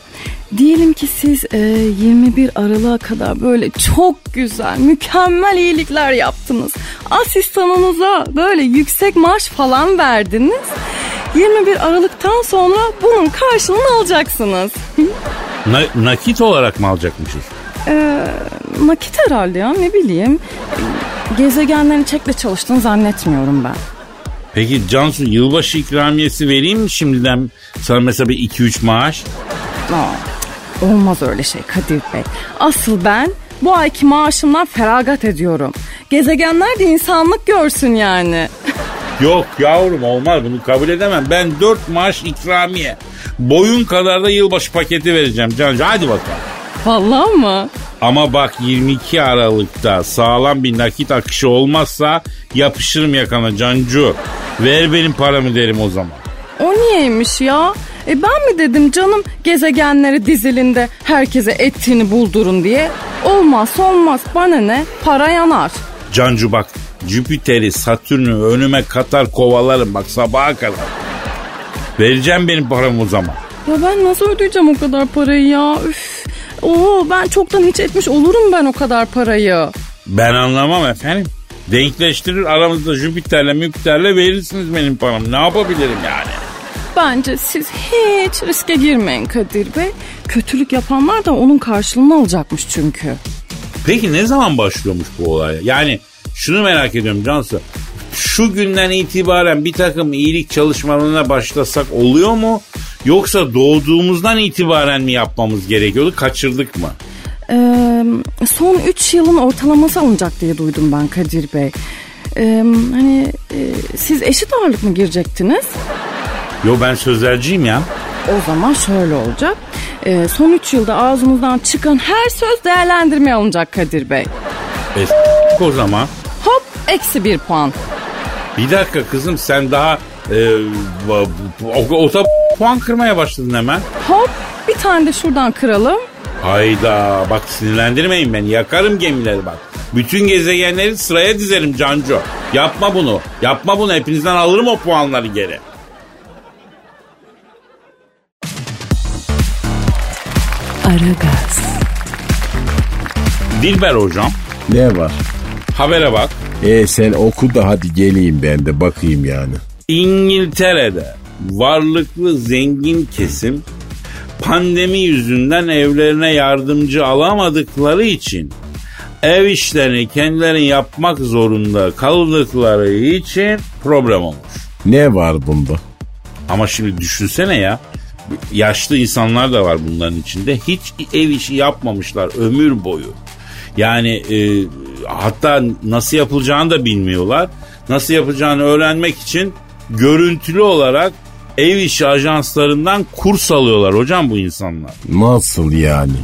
Diyelim 0.57 0.93
ki 0.93 1.07
siz 1.07 1.45
e, 1.53 1.59
21 1.59 2.51
Aralık'a 2.55 2.99
kadar 3.09 3.41
böyle 3.41 3.71
çok 3.71 4.17
güzel, 4.35 4.79
mükemmel 4.79 5.57
iyilikler 5.57 6.13
yaptınız. 6.13 6.73
Asistanınıza 7.11 8.27
böyle 8.37 8.63
yüksek 8.63 9.17
maaş 9.17 9.49
falan 9.49 9.99
verdiniz. 9.99 10.61
21 11.35 11.87
Aralık'tan 11.87 12.43
sonra 12.43 12.79
bunun 13.03 13.29
karşılığını 13.29 13.97
alacaksınız. 13.99 14.71
Na- 15.67 16.05
nakit 16.05 16.41
olarak 16.41 16.81
mı 16.81 16.87
alacakmışız? 16.89 17.43
Ee, 17.89 18.25
nakit 18.85 19.19
herhalde 19.27 19.59
ya 19.59 19.73
ne 19.73 19.93
bileyim. 19.93 20.39
Gezegenlerin 21.39 22.05
çekle 22.05 22.33
çalıştığını 22.33 22.81
zannetmiyorum 22.81 23.65
ben. 23.65 23.75
Peki 24.55 24.89
Cansu 24.89 25.25
yılbaşı 25.25 25.79
ikramiyesi 25.79 26.49
vereyim 26.49 26.79
mi 26.81 26.91
şimdiden 26.91 27.51
sana 27.81 28.01
mesela 28.01 28.29
bir 28.29 28.39
2-3 28.49 28.85
maaş? 28.85 29.25
Aa, 29.93 30.38
olmaz 30.83 31.23
öyle 31.23 31.43
şey 31.43 31.63
Kadir 31.63 32.01
Bey. 32.15 32.23
Asıl 32.61 33.05
ben 33.05 33.31
bu 33.63 33.75
ayki 33.75 34.07
maaşımdan 34.07 34.67
feragat 34.67 35.25
ediyorum. 35.25 35.73
Gezegenler 36.11 36.79
de 36.79 36.85
insanlık 36.85 37.47
görsün 37.47 37.95
yani. 37.95 38.49
Yok 39.21 39.47
yavrum 39.59 40.03
olmaz 40.03 40.45
bunu 40.45 40.63
kabul 40.63 40.89
edemem. 40.89 41.27
Ben 41.31 41.61
4 41.61 41.89
maaş 41.89 42.23
ikramiye. 42.25 42.97
Boyun 43.39 43.85
kadar 43.85 44.23
da 44.23 44.31
yılbaşı 44.31 44.73
paketi 44.73 45.15
vereceğim 45.15 45.51
Cansu. 45.59 45.85
Hadi 45.85 46.09
bakalım. 46.09 46.39
Vallahi 46.87 47.31
mı? 47.31 47.69
Ama 48.01 48.33
bak 48.33 48.55
22 48.61 49.23
Aralık'ta 49.23 50.05
sağlam 50.05 50.65
bir 50.65 50.79
nakit 50.79 51.11
akışı 51.11 51.49
olmazsa 51.49 52.23
yapışırım 52.55 53.15
yakana 53.15 53.57
Cancu. 53.57 54.15
Ver 54.61 54.93
benim 54.93 55.13
paramı 55.13 55.55
derim 55.55 55.81
o 55.81 55.89
zaman. 55.89 56.13
O 56.61 56.73
niyeymiş 56.73 57.41
ya? 57.41 57.75
E 58.09 58.23
ben 58.23 58.53
mi 58.53 58.59
dedim 58.59 58.91
canım 58.91 59.23
gezegenleri 59.45 60.27
dizilinde 60.27 60.89
herkese 61.05 61.51
ettiğini 61.51 62.11
buldurun 62.11 62.65
diye? 62.65 62.91
Olmaz 63.25 63.69
olmaz 63.81 64.21
bana 64.35 64.57
ne 64.57 64.85
para 65.05 65.29
yanar. 65.29 65.73
Cancu 66.13 66.53
bak 66.53 66.67
Jüpiter'i 67.09 67.73
Satürn'ü 67.73 68.43
önüme 68.43 68.85
katar 68.85 69.33
kovalarım 69.33 69.95
bak 69.95 70.07
sabaha 70.07 70.55
kadar. 70.55 70.87
Vereceğim 72.01 72.49
benim 72.49 72.69
paramı 72.69 73.03
o 73.03 73.07
zaman. 73.07 73.35
Ya 73.69 73.75
ben 73.83 74.05
nasıl 74.05 74.31
ödeyeceğim 74.31 74.69
o 74.69 74.79
kadar 74.79 75.07
parayı 75.07 75.47
ya? 75.47 75.77
Üf. 75.89 76.25
Oo 76.63 77.07
ben 77.11 77.29
çoktan 77.29 77.63
hiç 77.63 77.81
etmiş 77.81 78.09
olurum 78.09 78.53
ben 78.53 78.65
o 78.65 78.73
kadar 78.73 79.07
parayı. 79.07 79.69
Ben 80.07 80.35
anlamam 80.35 80.87
efendim. 80.87 81.27
Denkleştirir 81.67 82.45
aramızda 82.45 82.95
Jüpiter'le 82.95 83.55
Müpiter'le 83.55 84.17
verirsiniz 84.17 84.75
benim 84.75 84.97
paramı. 84.97 85.33
Ne 85.33 85.37
yapabilirim 85.37 85.99
yani? 86.05 86.48
Bence 86.99 87.37
siz 87.37 87.67
hiç 87.71 88.43
riske 88.43 88.75
girmeyin 88.75 89.25
Kadir 89.25 89.67
Bey. 89.77 89.91
Kötülük 90.29 90.73
yapanlar 90.73 91.25
da 91.25 91.35
onun 91.35 91.59
karşılığını 91.59 92.15
alacakmış 92.15 92.69
çünkü. 92.69 93.15
Peki 93.87 94.13
ne 94.13 94.27
zaman 94.27 94.59
başlıyormuş 94.59 95.07
bu 95.19 95.35
olay? 95.35 95.59
Yani 95.63 96.01
şunu 96.35 96.63
merak 96.63 96.95
ediyorum 96.95 97.25
Cansu. 97.25 97.61
Şu 98.15 98.53
günden 98.53 98.91
itibaren 98.91 99.65
bir 99.65 99.73
takım 99.73 100.13
iyilik 100.13 100.51
çalışmalarına 100.51 101.29
başlasak 101.29 101.87
oluyor 101.93 102.33
mu? 102.33 102.63
Yoksa 103.05 103.55
doğduğumuzdan 103.55 104.39
itibaren 104.39 105.03
mi 105.03 105.13
yapmamız 105.13 105.69
gerekiyordu? 105.69 106.13
Kaçırdık 106.17 106.77
mı? 106.77 106.91
Ee, 107.51 108.05
son 108.47 108.79
3 108.87 109.15
yılın 109.15 109.37
ortalaması 109.37 110.01
alınacak 110.01 110.41
diye 110.41 110.59
duydum 110.59 110.93
ben 110.93 111.09
Kadir 111.09 111.49
Bey. 111.55 111.71
Ee, 112.37 112.65
hani 112.93 113.33
e, 113.55 113.59
siz 113.97 114.23
eşit 114.23 114.53
ağırlık 114.53 114.83
mı 114.83 114.95
girecektiniz? 114.95 115.65
Yo 116.65 116.77
ben 116.81 116.95
sözelciyim 116.95 117.65
ya. 117.65 117.83
O 118.29 118.47
zaman 118.47 118.73
şöyle 118.75 119.15
olacak. 119.15 119.57
Ee, 120.07 120.29
son 120.29 120.53
3 120.53 120.75
yılda 120.75 120.97
ağzımızdan 120.97 121.59
çıkan 121.59 121.97
her 121.99 122.29
söz 122.29 122.65
değerlendirmeye 122.65 123.35
alınacak 123.35 123.73
Kadir 123.73 124.11
Bey. 124.11 124.25
E, 124.97 125.07
o 125.61 125.73
zaman. 125.73 126.07
Hop 126.45 126.63
eksi 126.89 127.25
bir 127.25 127.39
puan. 127.39 127.73
Bir 128.59 128.71
dakika 128.71 129.03
kızım 129.11 129.39
sen 129.39 129.71
daha 129.71 129.99
e, 130.31 130.55
o, 131.11 131.27
o, 131.91 131.97
o, 131.97 132.11
puan 132.59 132.79
kırmaya 132.79 133.17
başladın 133.17 133.55
hemen. 133.55 133.81
Hop 134.09 134.31
bir 134.69 134.75
tane 134.75 135.07
de 135.07 135.13
şuradan 135.13 135.53
kıralım. 135.53 135.99
Hayda 136.43 137.27
bak 137.31 137.43
sinirlendirmeyin 137.47 138.33
beni 138.33 138.49
yakarım 138.49 138.99
gemileri 138.99 139.47
bak. 139.47 139.59
Bütün 139.93 140.27
gezegenleri 140.27 140.97
sıraya 140.97 141.39
dizerim 141.39 141.77
Canco. 141.77 142.19
Yapma 142.53 142.95
bunu. 142.95 143.21
Yapma 143.43 143.79
bunu 143.79 143.93
hepinizden 143.93 144.37
alırım 144.37 144.69
o 144.69 144.77
puanları 144.77 145.27
geri. 145.27 145.59
Aragaz, 150.89 151.61
Dilber 153.63 153.95
hocam 153.95 154.31
Ne 154.73 154.97
var? 154.97 155.13
habere 155.75 156.13
bak. 156.13 156.31
E 156.63 156.87
sen 156.87 157.13
oku 157.13 157.55
da 157.55 157.67
hadi 157.69 157.95
geleyim 157.95 158.41
ben 158.43 158.67
de 158.67 158.81
bakayım 158.81 159.25
yani. 159.25 159.55
İngiltere'de 159.89 161.15
varlıklı 161.51 162.39
zengin 162.39 163.09
kesim 163.17 163.63
pandemi 164.43 164.99
yüzünden 164.99 165.69
evlerine 165.69 166.33
yardımcı 166.35 167.07
alamadıkları 167.07 168.05
için 168.05 168.53
ev 169.23 169.45
işlerini 169.47 170.07
kendileri 170.09 170.65
yapmak 170.65 171.19
zorunda 171.19 171.91
kaldıkları 171.91 172.93
için 172.95 173.61
problem 173.83 174.23
olmuş. 174.23 174.39
Ne 174.87 175.15
var 175.15 175.47
bunda? 175.47 175.75
Ama 176.49 176.67
şimdi 176.67 176.99
düşünsene 176.99 177.57
ya 177.57 177.81
yaşlı 178.53 178.97
insanlar 178.97 179.53
da 179.53 179.65
var 179.65 179.79
bunların 179.89 180.19
içinde. 180.19 180.59
Hiç 180.59 180.81
ev 181.13 181.29
işi 181.29 181.55
yapmamışlar 181.55 182.39
ömür 182.39 182.85
boyu. 182.85 183.13
Yani 183.77 184.11
e, 184.11 184.65
hatta 185.07 185.63
nasıl 185.83 186.17
yapılacağını 186.17 186.71
da 186.71 186.85
bilmiyorlar. 186.85 187.51
Nasıl 187.89 188.15
yapacağını 188.15 188.63
öğrenmek 188.63 189.19
için 189.19 189.53
görüntülü 189.91 190.61
olarak 190.61 191.13
ev 191.59 191.77
işi 191.77 192.07
ajanslarından 192.07 193.07
kurs 193.17 193.51
alıyorlar 193.51 193.95
hocam 193.95 194.31
bu 194.31 194.39
insanlar. 194.39 194.93
Nasıl 195.09 195.73
yani? 195.73 196.17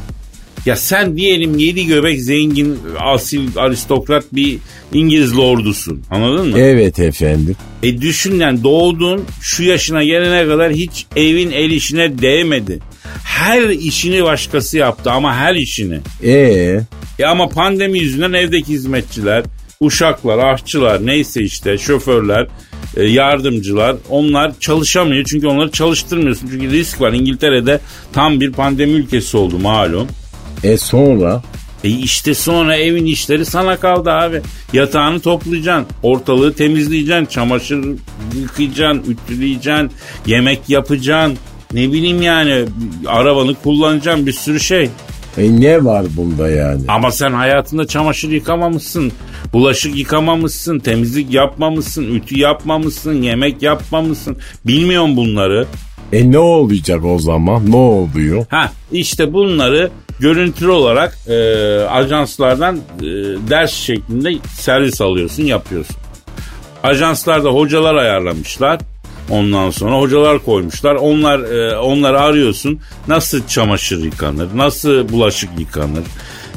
Ya 0.66 0.76
sen 0.76 1.16
diyelim 1.16 1.58
yedi 1.58 1.86
göbek 1.86 2.22
zengin 2.22 2.78
asil 3.00 3.48
aristokrat 3.56 4.24
bir 4.32 4.58
İngiliz 4.92 5.36
lordusun 5.36 6.02
anladın 6.10 6.48
mı? 6.48 6.58
Evet 6.58 6.98
efendim. 6.98 7.56
E 7.82 8.00
düşün 8.00 8.40
yani 8.40 8.64
doğdun 8.64 9.24
şu 9.42 9.62
yaşına 9.62 10.04
gelene 10.04 10.46
kadar 10.48 10.72
hiç 10.72 11.06
evin 11.16 11.50
el 11.50 11.70
işine 11.70 12.18
değmedi. 12.18 12.78
Her 13.24 13.68
işini 13.68 14.24
başkası 14.24 14.78
yaptı 14.78 15.10
ama 15.10 15.34
her 15.36 15.54
işini. 15.54 15.98
E 16.24 16.30
E 17.18 17.24
ama 17.24 17.48
pandemi 17.48 17.98
yüzünden 17.98 18.32
evdeki 18.32 18.68
hizmetçiler, 18.72 19.44
uşaklar, 19.80 20.38
aşçılar 20.38 21.06
neyse 21.06 21.42
işte 21.42 21.78
şoförler, 21.78 22.46
e, 22.96 23.04
yardımcılar 23.04 23.96
onlar 24.08 24.52
çalışamıyor. 24.60 25.24
Çünkü 25.24 25.46
onları 25.46 25.70
çalıştırmıyorsun. 25.70 26.48
Çünkü 26.52 26.70
risk 26.70 27.00
var. 27.00 27.12
İngiltere'de 27.12 27.80
tam 28.12 28.40
bir 28.40 28.52
pandemi 28.52 28.92
ülkesi 28.92 29.36
oldu 29.36 29.58
malum. 29.58 30.08
E 30.64 30.78
sonra 30.78 31.42
E 31.84 31.88
işte 31.88 32.34
sonra 32.34 32.76
evin 32.76 33.04
işleri 33.04 33.44
sana 33.44 33.76
kaldı 33.76 34.10
abi. 34.10 34.42
Yatağını 34.72 35.20
toplayacaksın, 35.20 35.86
ortalığı 36.02 36.54
temizleyeceksin, 36.54 37.26
çamaşır 37.26 37.84
yıkayacaksın, 38.40 39.04
ütüleyeceksin, 39.10 39.90
yemek 40.26 40.60
yapacaksın. 40.68 41.38
Ne 41.72 41.92
bileyim 41.92 42.22
yani 42.22 42.64
arabanı 43.06 43.54
kullanacaksın 43.54 44.26
bir 44.26 44.32
sürü 44.32 44.60
şey. 44.60 44.90
e 45.38 45.60
ne 45.60 45.84
var 45.84 46.06
bunda 46.16 46.48
yani? 46.48 46.82
Ama 46.88 47.10
sen 47.10 47.32
hayatında 47.32 47.86
çamaşır 47.86 48.30
yıkamamışsın, 48.30 49.12
bulaşık 49.52 49.96
yıkamamışsın, 49.96 50.78
temizlik 50.78 51.34
yapmamışsın, 51.34 52.14
ütü 52.14 52.38
yapmamışsın, 52.38 53.22
yemek 53.22 53.62
yapmamışsın. 53.62 54.36
Bilmiyorum 54.64 55.16
bunları. 55.16 55.66
E 56.12 56.30
ne 56.32 56.38
olacak 56.38 57.04
o 57.04 57.18
zaman? 57.18 57.70
Ne 57.70 57.76
oluyor? 57.76 58.46
Ha 58.48 58.72
işte 58.92 59.32
bunları 59.32 59.90
görüntülü 60.24 60.70
olarak 60.70 61.18
e, 61.28 61.36
ajanslardan 61.90 62.76
e, 62.76 63.02
ders 63.50 63.72
şeklinde 63.72 64.32
servis 64.58 65.00
alıyorsun, 65.00 65.42
yapıyorsun. 65.42 65.96
Ajanslarda 66.82 67.48
hocalar 67.50 67.94
ayarlamışlar. 67.94 68.80
Ondan 69.30 69.70
sonra 69.70 70.00
hocalar 70.00 70.38
koymuşlar. 70.38 70.94
Onlar 70.94 71.38
e, 71.38 71.78
onları 71.78 72.20
arıyorsun. 72.20 72.80
Nasıl 73.08 73.46
çamaşır 73.46 74.04
yıkanır? 74.04 74.48
Nasıl 74.56 75.08
bulaşık 75.08 75.50
yıkanır? 75.58 76.04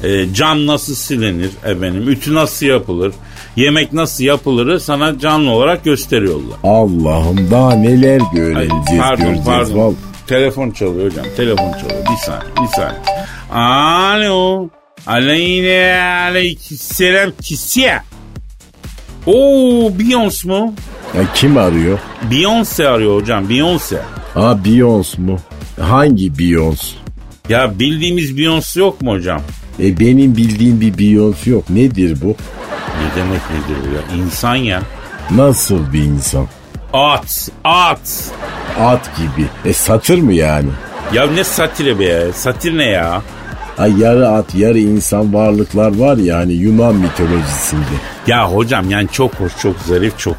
E, 0.04 0.34
cam 0.34 0.68
nasıl 0.68 0.96
silinir 0.96 1.52
efendim? 1.66 2.10
Ütü 2.10 2.34
nasıl 2.34 2.66
yapılır? 2.66 3.14
Yemek 3.56 3.94
nasıl 3.94 4.24
yapılırı 4.24 4.80
sana 4.80 5.20
canlı 5.20 5.52
olarak 5.52 5.84
gösteriyorlar. 5.84 6.58
Allah'ım 6.64 7.52
daha 7.52 7.76
neler 7.76 8.22
Ay, 8.34 8.42
öğreneceğiz 8.42 9.02
pardon 9.02 9.26
göreceğiz. 9.26 9.46
pardon. 9.46 9.80
Vallahi. 9.80 9.96
Telefon 10.28 10.72
çalıyor 10.72 11.06
hocam. 11.12 11.26
Telefon 11.38 11.72
çalıyor. 11.72 12.06
Bir 12.12 12.26
saniye 12.26 12.52
bir 12.62 12.76
saniye. 12.76 13.02
Alo. 13.52 14.70
Aleyne 15.08 16.02
aleykümselam 16.28 17.32
kisiye. 17.42 18.02
Oo 19.26 19.92
Beyoncé 20.00 20.48
mu? 20.48 20.74
Ya 21.18 21.24
kim 21.34 21.58
arıyor? 21.58 22.00
Beyoncé 22.32 22.88
arıyor 22.88 23.22
hocam 23.22 23.50
Beyoncé. 23.50 23.98
Aa 24.36 24.52
Beyoncé 24.66 25.22
mu? 25.22 25.40
Hangi 25.82 26.32
Beyoncé? 26.32 26.94
Ya 27.50 27.80
bildiğimiz 27.80 28.32
Beyoncé 28.38 28.80
yok 28.80 29.02
mu 29.02 29.12
hocam? 29.12 29.42
E 29.80 30.00
benim 30.00 30.38
bildiğim 30.38 30.82
bir 30.82 30.94
Beyoncé 30.94 31.50
yok. 31.50 31.70
Nedir 31.70 32.18
bu? 32.22 32.28
Ne 32.28 33.16
demek 33.22 33.42
nedir 33.52 33.78
bu 33.90 33.96
ya? 33.96 34.24
İnsan 34.24 34.56
ya. 34.56 34.82
Nasıl 35.32 35.94
bir 35.94 36.02
insan? 36.04 36.48
At, 36.94 37.50
at. 37.64 38.32
At 38.80 39.18
gibi. 39.18 39.48
E 39.66 39.74
satır 39.74 40.18
mı 40.18 40.34
yani? 40.34 40.70
Ya 41.14 41.28
ne 41.32 41.44
satire 41.44 42.00
be? 42.00 42.32
Satir 42.34 42.78
ne 42.78 42.84
ya? 42.86 43.22
Ay 43.78 44.00
yarı 44.00 44.28
at 44.30 44.56
yarı 44.56 44.80
insan 44.80 45.34
varlıklar 45.34 45.98
var 45.98 46.18
ya 46.18 46.38
hani 46.38 46.54
Yunan 46.54 46.96
mitolojisinde. 46.96 47.96
Ya 48.28 48.52
hocam 48.52 48.90
yani 48.90 49.08
çok 49.12 49.34
hoş, 49.36 49.52
çok 49.62 49.80
zarif, 49.80 50.20
çok 50.20 50.36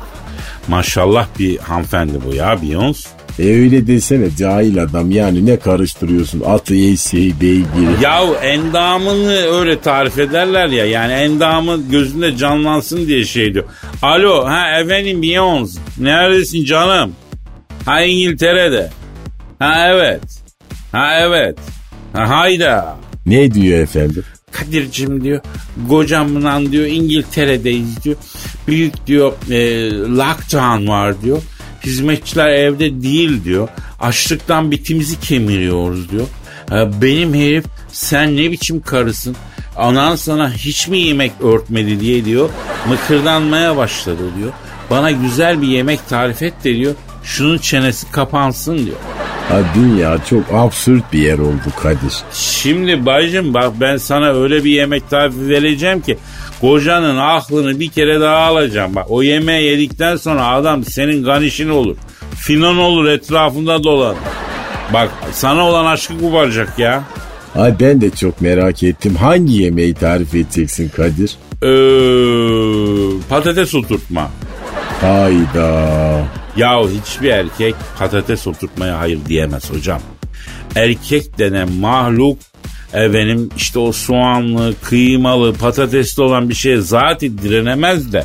maşallah 0.69 1.27
bir 1.39 1.59
hanımefendi 1.59 2.19
bu 2.27 2.35
ya 2.35 2.55
Beyoncé. 2.55 3.09
E 3.39 3.45
öyle 3.45 3.87
desene 3.87 4.37
cahil 4.39 4.83
adam 4.83 5.11
yani 5.11 5.47
ne 5.47 5.59
karıştırıyorsun 5.59 6.41
atı 6.41 6.75
eşeği 6.75 7.41
beygiri. 7.41 8.03
Yahu 8.03 8.35
endamını 8.35 9.33
öyle 9.33 9.81
tarif 9.81 10.19
ederler 10.19 10.69
ya 10.69 10.87
yani 10.87 11.13
endamı 11.13 11.91
gözünde 11.91 12.37
canlansın 12.37 13.07
diye 13.07 13.25
şey 13.25 13.55
diyor. 13.55 13.65
Alo 14.03 14.47
ha 14.47 14.81
efendim 14.81 15.23
Beyoncé 15.23 15.79
neredesin 15.99 16.65
canım? 16.65 17.13
Ha 17.85 18.03
İngiltere'de. 18.03 18.91
Ha 19.59 19.89
evet. 19.89 20.21
Ha 20.93 21.19
evet. 21.21 21.59
Ha 22.13 22.29
hayda. 22.29 22.97
Ne 23.29 23.55
diyor 23.55 23.79
efendim? 23.79 24.25
Kadir'cim 24.53 25.25
diyor 25.25 25.41
kocamla 25.89 26.73
diyor 26.73 26.87
İngiltere'deyiz 26.87 28.05
diyor. 28.05 28.17
Büyük 28.69 29.07
diyor 29.07 29.33
e, 29.51 29.91
lockdown 29.91 30.89
var 30.89 31.23
diyor. 31.23 31.43
Hizmetçiler 31.85 32.49
evde 32.49 33.03
değil 33.03 33.45
diyor. 33.45 33.69
Açlıktan 34.01 34.71
bitimizi 34.71 35.21
kemiriyoruz 35.21 36.11
diyor. 36.11 36.27
E, 36.73 37.03
benim 37.03 37.35
herif 37.35 37.65
sen 37.93 38.37
ne 38.37 38.51
biçim 38.51 38.81
karısın? 38.81 39.37
Anan 39.77 40.17
sana 40.17 40.53
hiç 40.53 40.89
mi 40.89 40.99
yemek 40.99 41.33
örtmedi 41.43 42.01
diye 42.01 42.25
diyor. 42.25 42.51
Mıkırdanmaya 42.89 43.77
başladı 43.77 44.23
diyor. 44.39 44.53
Bana 44.91 45.11
güzel 45.11 45.63
bir 45.63 45.69
yemek 45.69 46.09
tarif 46.09 46.43
et 46.43 46.55
de 46.65 46.77
diyor. 46.77 46.95
Şunun 47.25 47.59
çenesi 47.59 48.11
kapansın 48.11 48.79
diyor. 48.79 48.97
Ha 49.49 49.61
dünya 49.75 50.19
çok 50.31 50.45
absürt 50.53 51.13
bir 51.13 51.19
yer 51.19 51.39
oldu 51.39 51.73
Kadir. 51.83 52.15
Şimdi 52.33 53.07
bacım 53.07 53.55
bak 53.55 53.73
ben 53.81 53.97
sana 53.97 54.33
öyle 54.33 54.65
bir 54.65 54.71
yemek 54.71 55.11
tarifi 55.11 55.49
vereceğim 55.49 56.01
ki 56.01 56.19
kocanın 56.61 57.17
aklını 57.17 57.81
bir 57.81 57.89
kere 57.89 58.21
daha 58.21 58.37
alacağım. 58.37 58.95
Bak 58.95 59.07
o 59.09 59.23
yemeği 59.23 59.71
yedikten 59.71 60.17
sonra 60.17 60.47
adam 60.47 60.85
senin 60.85 61.25
ganişin 61.25 61.69
olur. 61.69 61.97
Finon 62.37 62.77
olur 62.77 63.07
etrafında 63.07 63.85
dolan. 63.85 64.17
Bak 64.95 65.11
sana 65.33 65.67
olan 65.69 65.87
aşkı 65.87 66.19
kubaracak 66.19 66.79
ya. 66.79 67.03
Ay 67.55 67.75
ben 67.81 68.01
de 68.01 68.11
çok 68.11 68.41
merak 68.41 68.83
ettim. 68.83 69.17
Hangi 69.17 69.53
yemeği 69.63 69.95
tarif 69.95 70.35
edeceksin 70.35 70.89
Kadir? 70.97 71.37
Ee, 71.63 71.69
patates 73.29 73.75
oturtma. 73.75 74.31
Hayda. 75.01 76.25
Yahu 76.57 76.91
hiçbir 76.91 77.31
erkek 77.31 77.75
patates 77.99 78.47
oturtmaya 78.47 78.99
hayır 78.99 79.19
diyemez 79.27 79.71
hocam. 79.71 80.01
Erkek 80.77 81.39
denen 81.39 81.73
mahluk 81.73 82.39
efendim 82.93 83.49
işte 83.57 83.79
o 83.79 83.93
soğanlı, 83.93 84.75
kıymalı, 84.83 85.55
patatesli 85.55 86.23
olan 86.23 86.49
bir 86.49 86.55
şeye 86.55 86.81
zaten 86.81 87.39
direnemez 87.39 88.13
de. 88.13 88.25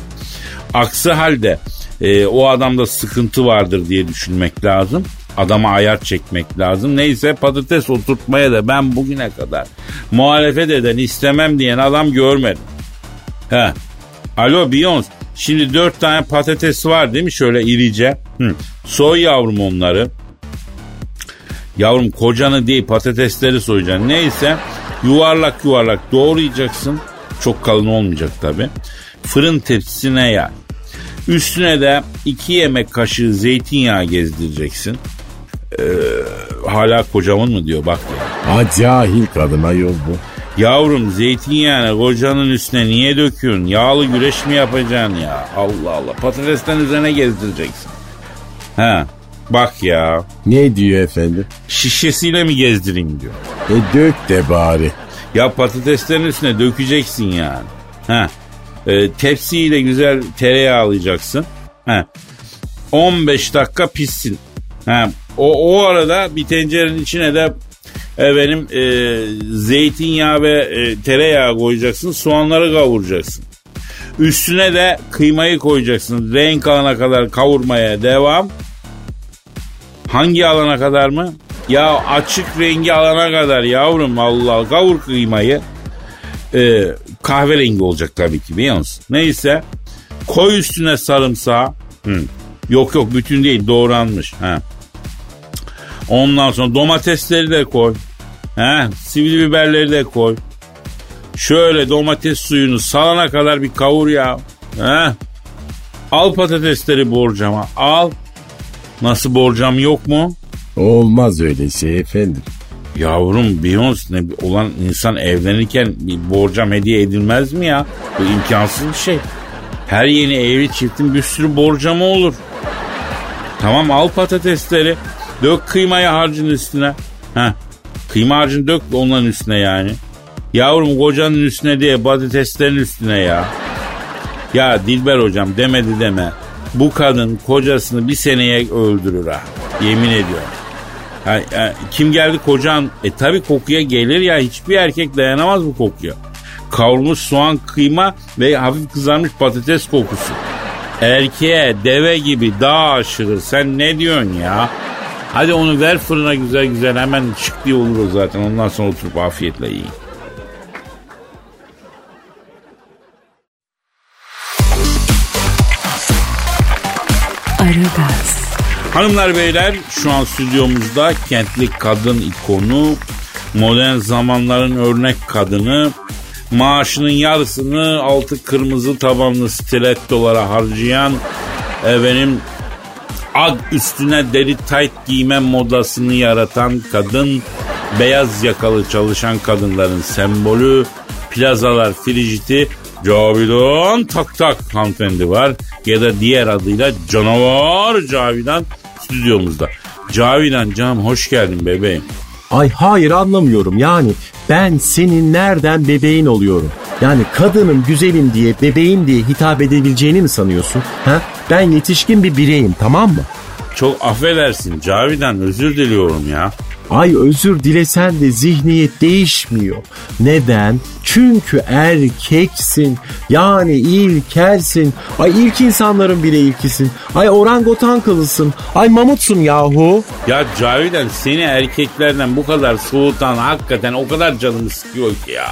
Aksi 0.74 1.12
halde 1.12 1.58
e, 2.00 2.26
o 2.26 2.48
adamda 2.48 2.86
sıkıntı 2.86 3.46
vardır 3.46 3.88
diye 3.88 4.08
düşünmek 4.08 4.64
lazım. 4.64 5.04
Adama 5.36 5.70
ayar 5.70 6.00
çekmek 6.00 6.58
lazım. 6.58 6.96
Neyse 6.96 7.34
patates 7.34 7.90
oturtmaya 7.90 8.52
da 8.52 8.68
ben 8.68 8.96
bugüne 8.96 9.30
kadar 9.30 9.66
muhalefet 10.10 10.70
eden 10.70 10.96
istemem 10.98 11.58
diyen 11.58 11.78
adam 11.78 12.12
görmedim. 12.12 12.62
He. 13.50 13.72
Alo 14.36 14.72
Beyoncé. 14.72 15.23
Şimdi 15.34 15.74
dört 15.74 16.00
tane 16.00 16.26
patates 16.26 16.86
var 16.86 17.14
değil 17.14 17.24
mi 17.24 17.32
şöyle 17.32 17.62
irice? 17.62 18.18
Hı. 18.38 18.54
Soy 18.86 19.20
yavrum 19.20 19.60
onları. 19.60 20.10
Yavrum 21.78 22.10
kocanı 22.10 22.66
değil 22.66 22.86
patatesleri 22.86 23.60
soyacaksın. 23.60 24.08
Neyse 24.08 24.56
yuvarlak 25.04 25.64
yuvarlak 25.64 26.12
doğrayacaksın. 26.12 27.00
Çok 27.40 27.64
kalın 27.64 27.86
olmayacak 27.86 28.30
tabi. 28.40 28.68
Fırın 29.22 29.58
tepsisine 29.58 30.30
yay. 30.30 30.50
Üstüne 31.28 31.80
de 31.80 32.02
iki 32.24 32.52
yemek 32.52 32.92
kaşığı 32.92 33.34
zeytinyağı 33.34 34.04
gezdireceksin. 34.04 34.98
Ee, 35.78 35.82
hala 36.68 37.04
kocamın 37.12 37.52
mı 37.52 37.66
diyor 37.66 37.86
bak 37.86 37.98
ya. 38.18 38.54
Ha 38.54 38.70
cahil 38.78 39.26
kadın 39.34 39.62
ayol 39.62 39.88
bu. 40.08 40.16
Yavrum 40.56 41.10
zeytinyağını 41.10 41.98
kocanın 41.98 42.50
üstüne 42.50 42.86
niye 42.86 43.16
döküyorsun? 43.16 43.66
Yağlı 43.66 44.04
güreş 44.06 44.46
mi 44.46 44.54
yapacaksın 44.54 45.16
ya? 45.16 45.48
Allah 45.56 45.90
Allah 45.90 46.12
patatesten 46.12 46.76
üzerine 46.78 47.12
gezdireceksin. 47.12 47.90
Ha 48.76 49.06
bak 49.50 49.82
ya 49.82 50.24
Ne 50.46 50.76
diyor 50.76 51.00
efendim? 51.00 51.46
şişesiyle 51.68 52.44
mi 52.44 52.56
gezdireyim 52.56 53.20
diyor. 53.20 53.32
E 53.70 53.96
dök 53.96 54.14
de 54.28 54.48
bari. 54.48 54.92
Ya 55.34 55.52
patateslerin 55.54 56.24
üstüne 56.24 56.58
dökeceksin 56.58 57.32
yani. 57.32 57.66
Ha. 58.06 58.28
E, 58.86 59.10
tepsiyle 59.12 59.80
güzel 59.80 60.22
tereyağı 60.38 60.80
alacaksın. 60.84 61.44
Ha. 61.86 62.06
15 62.92 63.54
dakika 63.54 63.86
pişsin. 63.86 64.38
Ha. 64.86 65.10
O, 65.36 65.74
o 65.76 65.84
arada 65.84 66.36
bir 66.36 66.44
tencerenin 66.44 67.02
içine 67.02 67.34
de 67.34 67.52
efendim 68.18 68.66
e, 68.72 68.82
zeytinyağı 69.56 70.42
ve 70.42 70.60
e, 70.60 71.02
tereyağı 71.02 71.58
koyacaksın. 71.58 72.12
Soğanları 72.12 72.72
kavuracaksın. 72.72 73.44
Üstüne 74.18 74.74
de 74.74 74.98
kıymayı 75.10 75.58
koyacaksın. 75.58 76.34
Renk 76.34 76.66
alana 76.66 76.98
kadar 76.98 77.30
kavurmaya 77.30 78.02
devam. 78.02 78.48
Hangi 80.08 80.46
alana 80.46 80.78
kadar 80.78 81.08
mı? 81.08 81.34
Ya 81.68 82.04
açık 82.04 82.46
rengi 82.60 82.92
alana 82.92 83.40
kadar 83.40 83.62
yavrum 83.62 84.18
Allah 84.18 84.68
kavur 84.68 85.00
kıymayı. 85.00 85.60
Ee, 86.54 86.84
kahverengi 87.22 87.82
olacak 87.82 88.16
tabii 88.16 88.40
ki 88.40 88.56
biliyor 88.56 88.78
musun? 88.78 89.04
Neyse 89.10 89.62
koy 90.26 90.58
üstüne 90.58 90.96
sarımsağı. 90.96 91.68
Hı. 92.04 92.22
Yok 92.68 92.94
yok 92.94 93.14
bütün 93.14 93.44
değil 93.44 93.66
doğranmış. 93.66 94.32
Ha. 94.32 94.58
Ondan 96.08 96.50
sonra 96.50 96.74
domatesleri 96.74 97.50
de 97.50 97.64
koy. 97.64 97.94
Ha, 98.56 98.88
sivil 98.96 99.46
biberleri 99.48 99.90
de 99.90 100.04
koy. 100.04 100.36
Şöyle 101.36 101.88
domates 101.88 102.40
suyunu 102.40 102.78
salana 102.78 103.28
kadar 103.28 103.62
bir 103.62 103.70
kavur 103.74 104.08
ya. 104.08 104.38
Ha. 104.80 105.14
Al 106.12 106.34
patatesleri 106.34 107.10
borcama 107.10 107.68
al. 107.76 108.10
Nasıl 109.02 109.34
borcam 109.34 109.78
yok 109.78 110.06
mu? 110.06 110.36
Olmaz 110.76 111.40
öyle 111.40 111.70
şey 111.70 111.98
efendim. 111.98 112.42
Yavrum 112.96 113.46
Beyoncé 113.46 114.06
ne 114.10 114.46
olan 114.46 114.70
insan 114.88 115.16
evlenirken 115.16 115.94
bir 115.98 116.30
borcam 116.30 116.72
hediye 116.72 117.02
edilmez 117.02 117.52
mi 117.52 117.66
ya? 117.66 117.86
Bu 118.18 118.22
imkansız 118.24 118.88
bir 118.88 118.94
şey. 118.94 119.18
Her 119.86 120.04
yeni 120.04 120.34
evli 120.34 120.72
çiftin 120.72 121.14
bir 121.14 121.22
sürü 121.22 121.56
borcamı 121.56 122.04
olur. 122.04 122.34
Tamam 123.60 123.90
al 123.90 124.08
patatesleri. 124.08 124.96
Dök 125.42 125.66
kıymayı 125.66 126.06
harcın 126.06 126.46
üstüne. 126.46 126.92
Heh. 127.34 127.52
Kıyma 128.08 128.36
harcını 128.36 128.66
dök 128.66 128.82
onların 128.92 129.26
üstüne 129.26 129.58
yani. 129.58 129.90
Yavrum 130.52 130.98
kocanın 130.98 131.44
üstüne 131.44 131.80
diye 131.80 131.96
patateslerin 131.96 132.76
üstüne 132.76 133.18
ya. 133.18 133.44
Ya 134.54 134.86
Dilber 134.86 135.18
hocam 135.18 135.48
demedi 135.56 136.00
deme. 136.00 136.32
Bu 136.74 136.92
kadın 136.92 137.38
kocasını 137.46 138.08
bir 138.08 138.14
seneye 138.14 138.70
öldürür 138.70 139.26
ha. 139.26 139.40
Yemin 139.82 140.08
ediyorum. 140.08 140.48
Ha, 141.24 141.40
ha, 141.54 141.72
kim 141.90 142.12
geldi 142.12 142.38
kocan? 142.44 142.90
E 143.04 143.10
tabi 143.10 143.42
kokuya 143.42 143.82
gelir 143.82 144.20
ya 144.20 144.38
hiçbir 144.38 144.76
erkek 144.76 145.16
dayanamaz 145.16 145.64
bu 145.64 145.76
kokuya. 145.76 146.14
Kavrulmuş 146.70 147.18
soğan 147.18 147.60
kıyma 147.66 148.14
ve 148.38 148.56
hafif 148.56 148.92
kızarmış 148.92 149.30
patates 149.38 149.88
kokusu. 149.88 150.32
Erkeğe 151.00 151.76
deve 151.84 152.18
gibi 152.18 152.52
dağ 152.60 152.78
aşırır. 152.78 153.40
Sen 153.40 153.78
ne 153.78 153.98
diyorsun 153.98 154.32
ya? 154.42 154.68
Hadi 155.34 155.54
onu 155.54 155.80
ver 155.80 155.98
fırına 155.98 156.34
güzel 156.34 156.64
güzel 156.66 156.96
hemen 156.98 157.24
çık 157.44 157.64
diye 157.64 157.74
olur 157.74 157.98
o 157.98 158.10
zaten. 158.10 158.40
Ondan 158.40 158.68
sonra 158.68 158.88
oturup 158.88 159.16
afiyetle 159.16 159.68
yiyin. 159.68 159.86
Aragaz, 167.60 168.38
Hanımlar 168.94 169.34
beyler 169.34 169.74
şu 169.90 170.12
an 170.12 170.24
stüdyomuzda 170.24 171.12
kentli 171.28 171.70
kadın 171.70 172.20
ikonu, 172.20 172.94
modern 173.54 173.96
zamanların 173.96 174.76
örnek 174.76 175.16
kadını, 175.28 175.90
maaşının 176.50 177.08
yarısını 177.08 178.02
altı 178.02 178.44
kırmızı 178.44 178.98
tabanlı 178.98 179.50
stilettolara 179.50 180.50
harcayan 180.50 181.12
efendim 181.84 182.40
ad 183.34 183.58
üstüne 183.72 184.32
deri 184.32 184.56
tight 184.56 184.92
giyme 185.06 185.38
modasını 185.38 186.14
yaratan 186.14 186.82
kadın 186.92 187.42
beyaz 188.00 188.44
yakalı 188.44 188.88
çalışan 188.88 189.38
kadınların 189.38 190.00
sembolü 190.00 190.84
plazalar 191.30 191.92
frijiti 191.92 192.68
Cavidan 193.04 194.04
tak 194.04 194.38
tak 194.38 194.74
hanımefendi 194.74 195.28
var 195.30 195.52
ya 195.86 196.00
da 196.00 196.20
diğer 196.20 196.46
adıyla 196.46 196.92
canavar 197.08 198.00
Cavidan 198.10 198.64
stüdyomuzda. 199.00 199.70
Cavidan 200.12 200.70
canım 200.70 201.04
hoş 201.04 201.30
geldin 201.30 201.66
bebeğim. 201.66 202.02
Ay 202.50 202.70
hayır 202.70 203.10
anlamıyorum 203.10 203.78
yani 203.78 204.12
ben 204.48 204.78
senin 204.78 205.32
nereden 205.32 205.88
bebeğin 205.88 206.26
oluyorum? 206.26 206.70
Yani 207.00 207.22
kadının 207.34 207.84
güzelim 207.88 208.34
diye 208.34 208.54
bebeğim 208.62 209.06
diye 209.06 209.18
hitap 209.18 209.62
edebileceğini 209.62 210.22
mi 210.22 210.28
sanıyorsun? 210.28 210.82
Ha? 211.04 211.22
Ben 211.50 211.70
yetişkin 211.70 212.22
bir 212.22 212.36
bireyim 212.36 212.74
tamam 212.78 213.10
mı? 213.10 213.22
Çok 213.74 213.96
affedersin 214.00 214.80
Cavidan 214.80 215.40
özür 215.40 215.76
diliyorum 215.76 216.30
ya. 216.30 216.52
Ay 216.90 217.16
özür 217.16 217.62
dilesen 217.62 218.20
de 218.20 218.30
zihniyet 218.30 219.00
değişmiyor. 219.00 219.76
Neden? 220.20 220.80
Çünkü 221.02 221.62
erkeksin. 221.66 222.98
Yani 223.28 223.72
ilkelsin. 223.76 224.94
Ay 225.18 225.30
ilk 225.30 225.60
insanların 225.60 226.22
bile 226.22 226.38
ilkisin. 226.40 226.90
Ay 227.14 227.30
orangutan 227.30 228.00
kılısın. 228.00 228.54
Ay 228.74 228.88
mamutsun 228.88 229.38
yahu. 229.38 230.04
Ya 230.26 230.44
Cavidan 230.60 231.08
seni 231.08 231.40
erkeklerden 231.40 232.36
bu 232.36 232.46
kadar 232.46 232.76
soğutan 232.76 233.36
hakikaten 233.36 233.92
o 233.92 234.08
kadar 234.08 234.38
canımı 234.38 234.70
sıkıyor 234.70 235.10
ki 235.26 235.32
ya. 235.32 235.46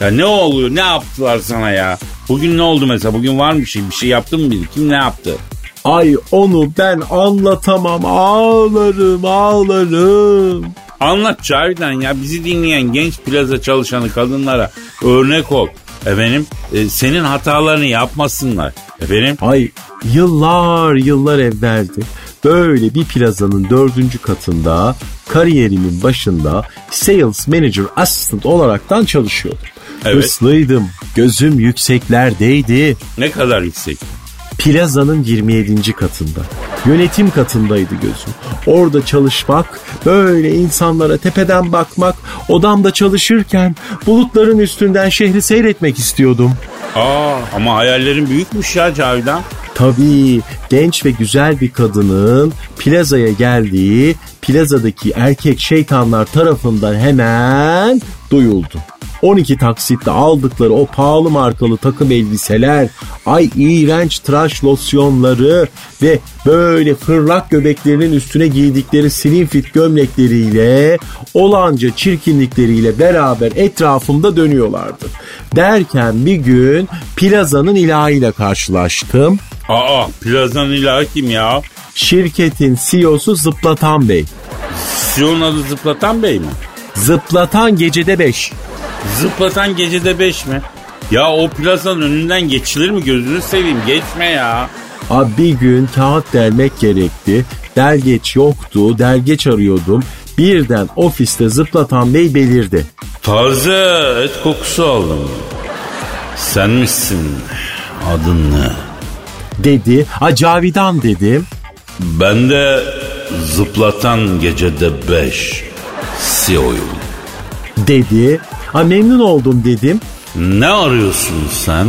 Ya 0.00 0.10
ne 0.10 0.24
oluyor 0.24 0.70
ne 0.74 0.80
yaptılar 0.80 1.38
sana 1.38 1.70
ya? 1.70 1.98
Bugün 2.28 2.58
ne 2.58 2.62
oldu 2.62 2.86
mesela 2.86 3.14
bugün 3.14 3.38
var 3.38 3.52
mı 3.52 3.60
bir 3.60 3.66
şey 3.66 3.82
bir 3.90 3.94
şey 3.94 4.08
yaptın 4.08 4.40
mı 4.40 4.50
biri 4.50 4.70
kim 4.74 4.88
ne 4.88 4.94
yaptı? 4.94 5.34
Ay 5.84 6.14
onu 6.30 6.72
ben 6.78 7.02
anlatamam. 7.10 8.04
Ağlarım 8.04 9.24
ağlarım. 9.24 10.66
Anlat 11.00 11.42
Cavidan 11.42 11.92
ya 11.92 12.22
bizi 12.22 12.44
dinleyen 12.44 12.92
genç 12.92 13.18
plaza 13.18 13.62
çalışanı 13.62 14.12
kadınlara 14.12 14.70
örnek 15.04 15.52
ol. 15.52 15.68
Efendim 16.06 16.46
e, 16.72 16.88
senin 16.88 17.24
hatalarını 17.24 17.84
yapmasınlar. 17.84 18.72
Efendim 19.00 19.36
Ay 19.40 19.70
yıllar 20.12 20.94
yıllar 20.94 21.38
evveldi. 21.38 22.00
Böyle 22.44 22.94
bir 22.94 23.04
plazanın 23.04 23.70
dördüncü 23.70 24.18
katında 24.18 24.96
kariyerimin 25.28 26.02
başında 26.02 26.62
sales 26.90 27.48
manager 27.48 27.84
assistant 27.96 28.46
olaraktan 28.46 29.04
çalışıyordum. 29.04 29.66
Evet. 30.04 30.24
Hırslıydım. 30.24 30.88
Gözüm 31.14 31.60
yükseklerdeydi. 31.60 32.96
ne 33.18 33.30
kadar 33.30 33.62
yüksek. 33.62 33.98
Plazanın 34.58 35.22
27. 35.24 35.92
katında. 35.92 36.40
Yönetim 36.86 37.30
katındaydı 37.30 37.94
gözüm. 37.94 38.34
Orada 38.66 39.04
çalışmak, 39.04 39.80
böyle 40.06 40.54
insanlara 40.54 41.16
tepeden 41.16 41.72
bakmak, 41.72 42.14
odamda 42.48 42.90
çalışırken 42.92 43.76
bulutların 44.06 44.58
üstünden 44.58 45.08
şehri 45.08 45.42
seyretmek 45.42 45.98
istiyordum. 45.98 46.52
Aa 46.94 47.36
ama 47.56 47.74
hayallerin 47.76 48.30
büyükmüş 48.30 48.76
ya 48.76 48.94
Cavidan. 48.94 49.40
Tabii 49.74 50.40
genç 50.70 51.04
ve 51.04 51.10
güzel 51.10 51.60
bir 51.60 51.70
kadının 51.70 52.52
plazaya 52.78 53.32
geldiği 53.32 54.14
plazadaki 54.42 55.12
erkek 55.16 55.60
şeytanlar 55.60 56.24
tarafından 56.24 56.94
hemen 56.94 58.00
duyuldu. 58.30 58.78
12 59.22 59.58
taksitle 59.58 60.10
aldıkları 60.10 60.72
o 60.72 60.86
pahalı 60.86 61.30
markalı 61.30 61.76
takım 61.76 62.12
elbiseler, 62.12 62.88
ay 63.26 63.50
iğrenç 63.56 64.18
tıraş 64.18 64.64
losyonları 64.64 65.68
ve 66.02 66.18
böyle 66.46 66.94
fırlak 66.94 67.50
göbeklerinin 67.50 68.12
üstüne 68.12 68.46
giydikleri 68.46 69.10
slim 69.10 69.46
fit 69.46 69.74
gömlekleriyle 69.74 70.98
olanca 71.34 71.96
çirkinlikleriyle 71.96 72.98
beraber 72.98 73.52
etrafımda 73.56 74.36
dönüyorlardı. 74.36 75.06
Derken 75.56 76.26
bir 76.26 76.36
gün 76.36 76.88
plazanın 77.16 77.74
ilahıyla 77.74 78.32
karşılaştım. 78.32 79.38
Aa 79.68 80.06
plazanın 80.20 80.72
ilahı 80.72 81.06
kim 81.14 81.30
ya? 81.30 81.62
Şirketin 81.94 82.78
CEO'su 82.90 83.34
Zıplatan 83.34 84.08
Bey. 84.08 84.24
Sion 84.96 85.40
adı 85.40 85.62
Zıplatan 85.62 86.22
Bey 86.22 86.38
mi? 86.38 86.46
Zıplatan 86.94 87.76
gecede 87.76 88.18
5. 88.18 88.52
Zıplatan 89.20 89.76
gecede 89.76 90.18
5 90.18 90.46
mi? 90.46 90.62
Ya 91.10 91.32
o 91.32 91.48
plazanın 91.48 92.02
önünden 92.02 92.48
geçilir 92.48 92.90
mi 92.90 93.04
gözünü 93.04 93.42
seveyim 93.42 93.78
geçme 93.86 94.26
ya. 94.26 94.68
Abi 95.10 95.30
bir 95.38 95.50
gün 95.50 95.88
kağıt 95.94 96.32
delmek 96.32 96.80
gerekti. 96.80 97.44
Delgeç 97.76 98.36
yoktu. 98.36 98.98
Delgeç 98.98 99.46
arıyordum. 99.46 100.02
Birden 100.38 100.88
ofiste 100.96 101.48
Zıplatan 101.48 102.14
Bey 102.14 102.34
belirdi. 102.34 102.86
Taze 103.22 104.14
et 104.24 104.30
kokusu 104.42 104.84
aldım. 104.86 105.30
Sen 106.36 106.70
misin? 106.70 107.28
Adın 108.08 108.52
ne? 108.52 108.70
Dedi. 109.64 110.06
A 110.20 110.34
Cavidan 110.34 111.02
dedim. 111.02 111.46
Ben 112.00 112.50
de 112.50 112.80
zıplatan 113.44 114.40
gecede 114.40 114.90
5. 115.10 115.64
CEO'yum. 116.46 116.88
Dedi. 117.76 118.40
Ha 118.72 118.82
memnun 118.84 119.20
oldum 119.20 119.62
dedim. 119.64 120.00
Ne 120.36 120.66
arıyorsun 120.66 121.48
sen? 121.64 121.86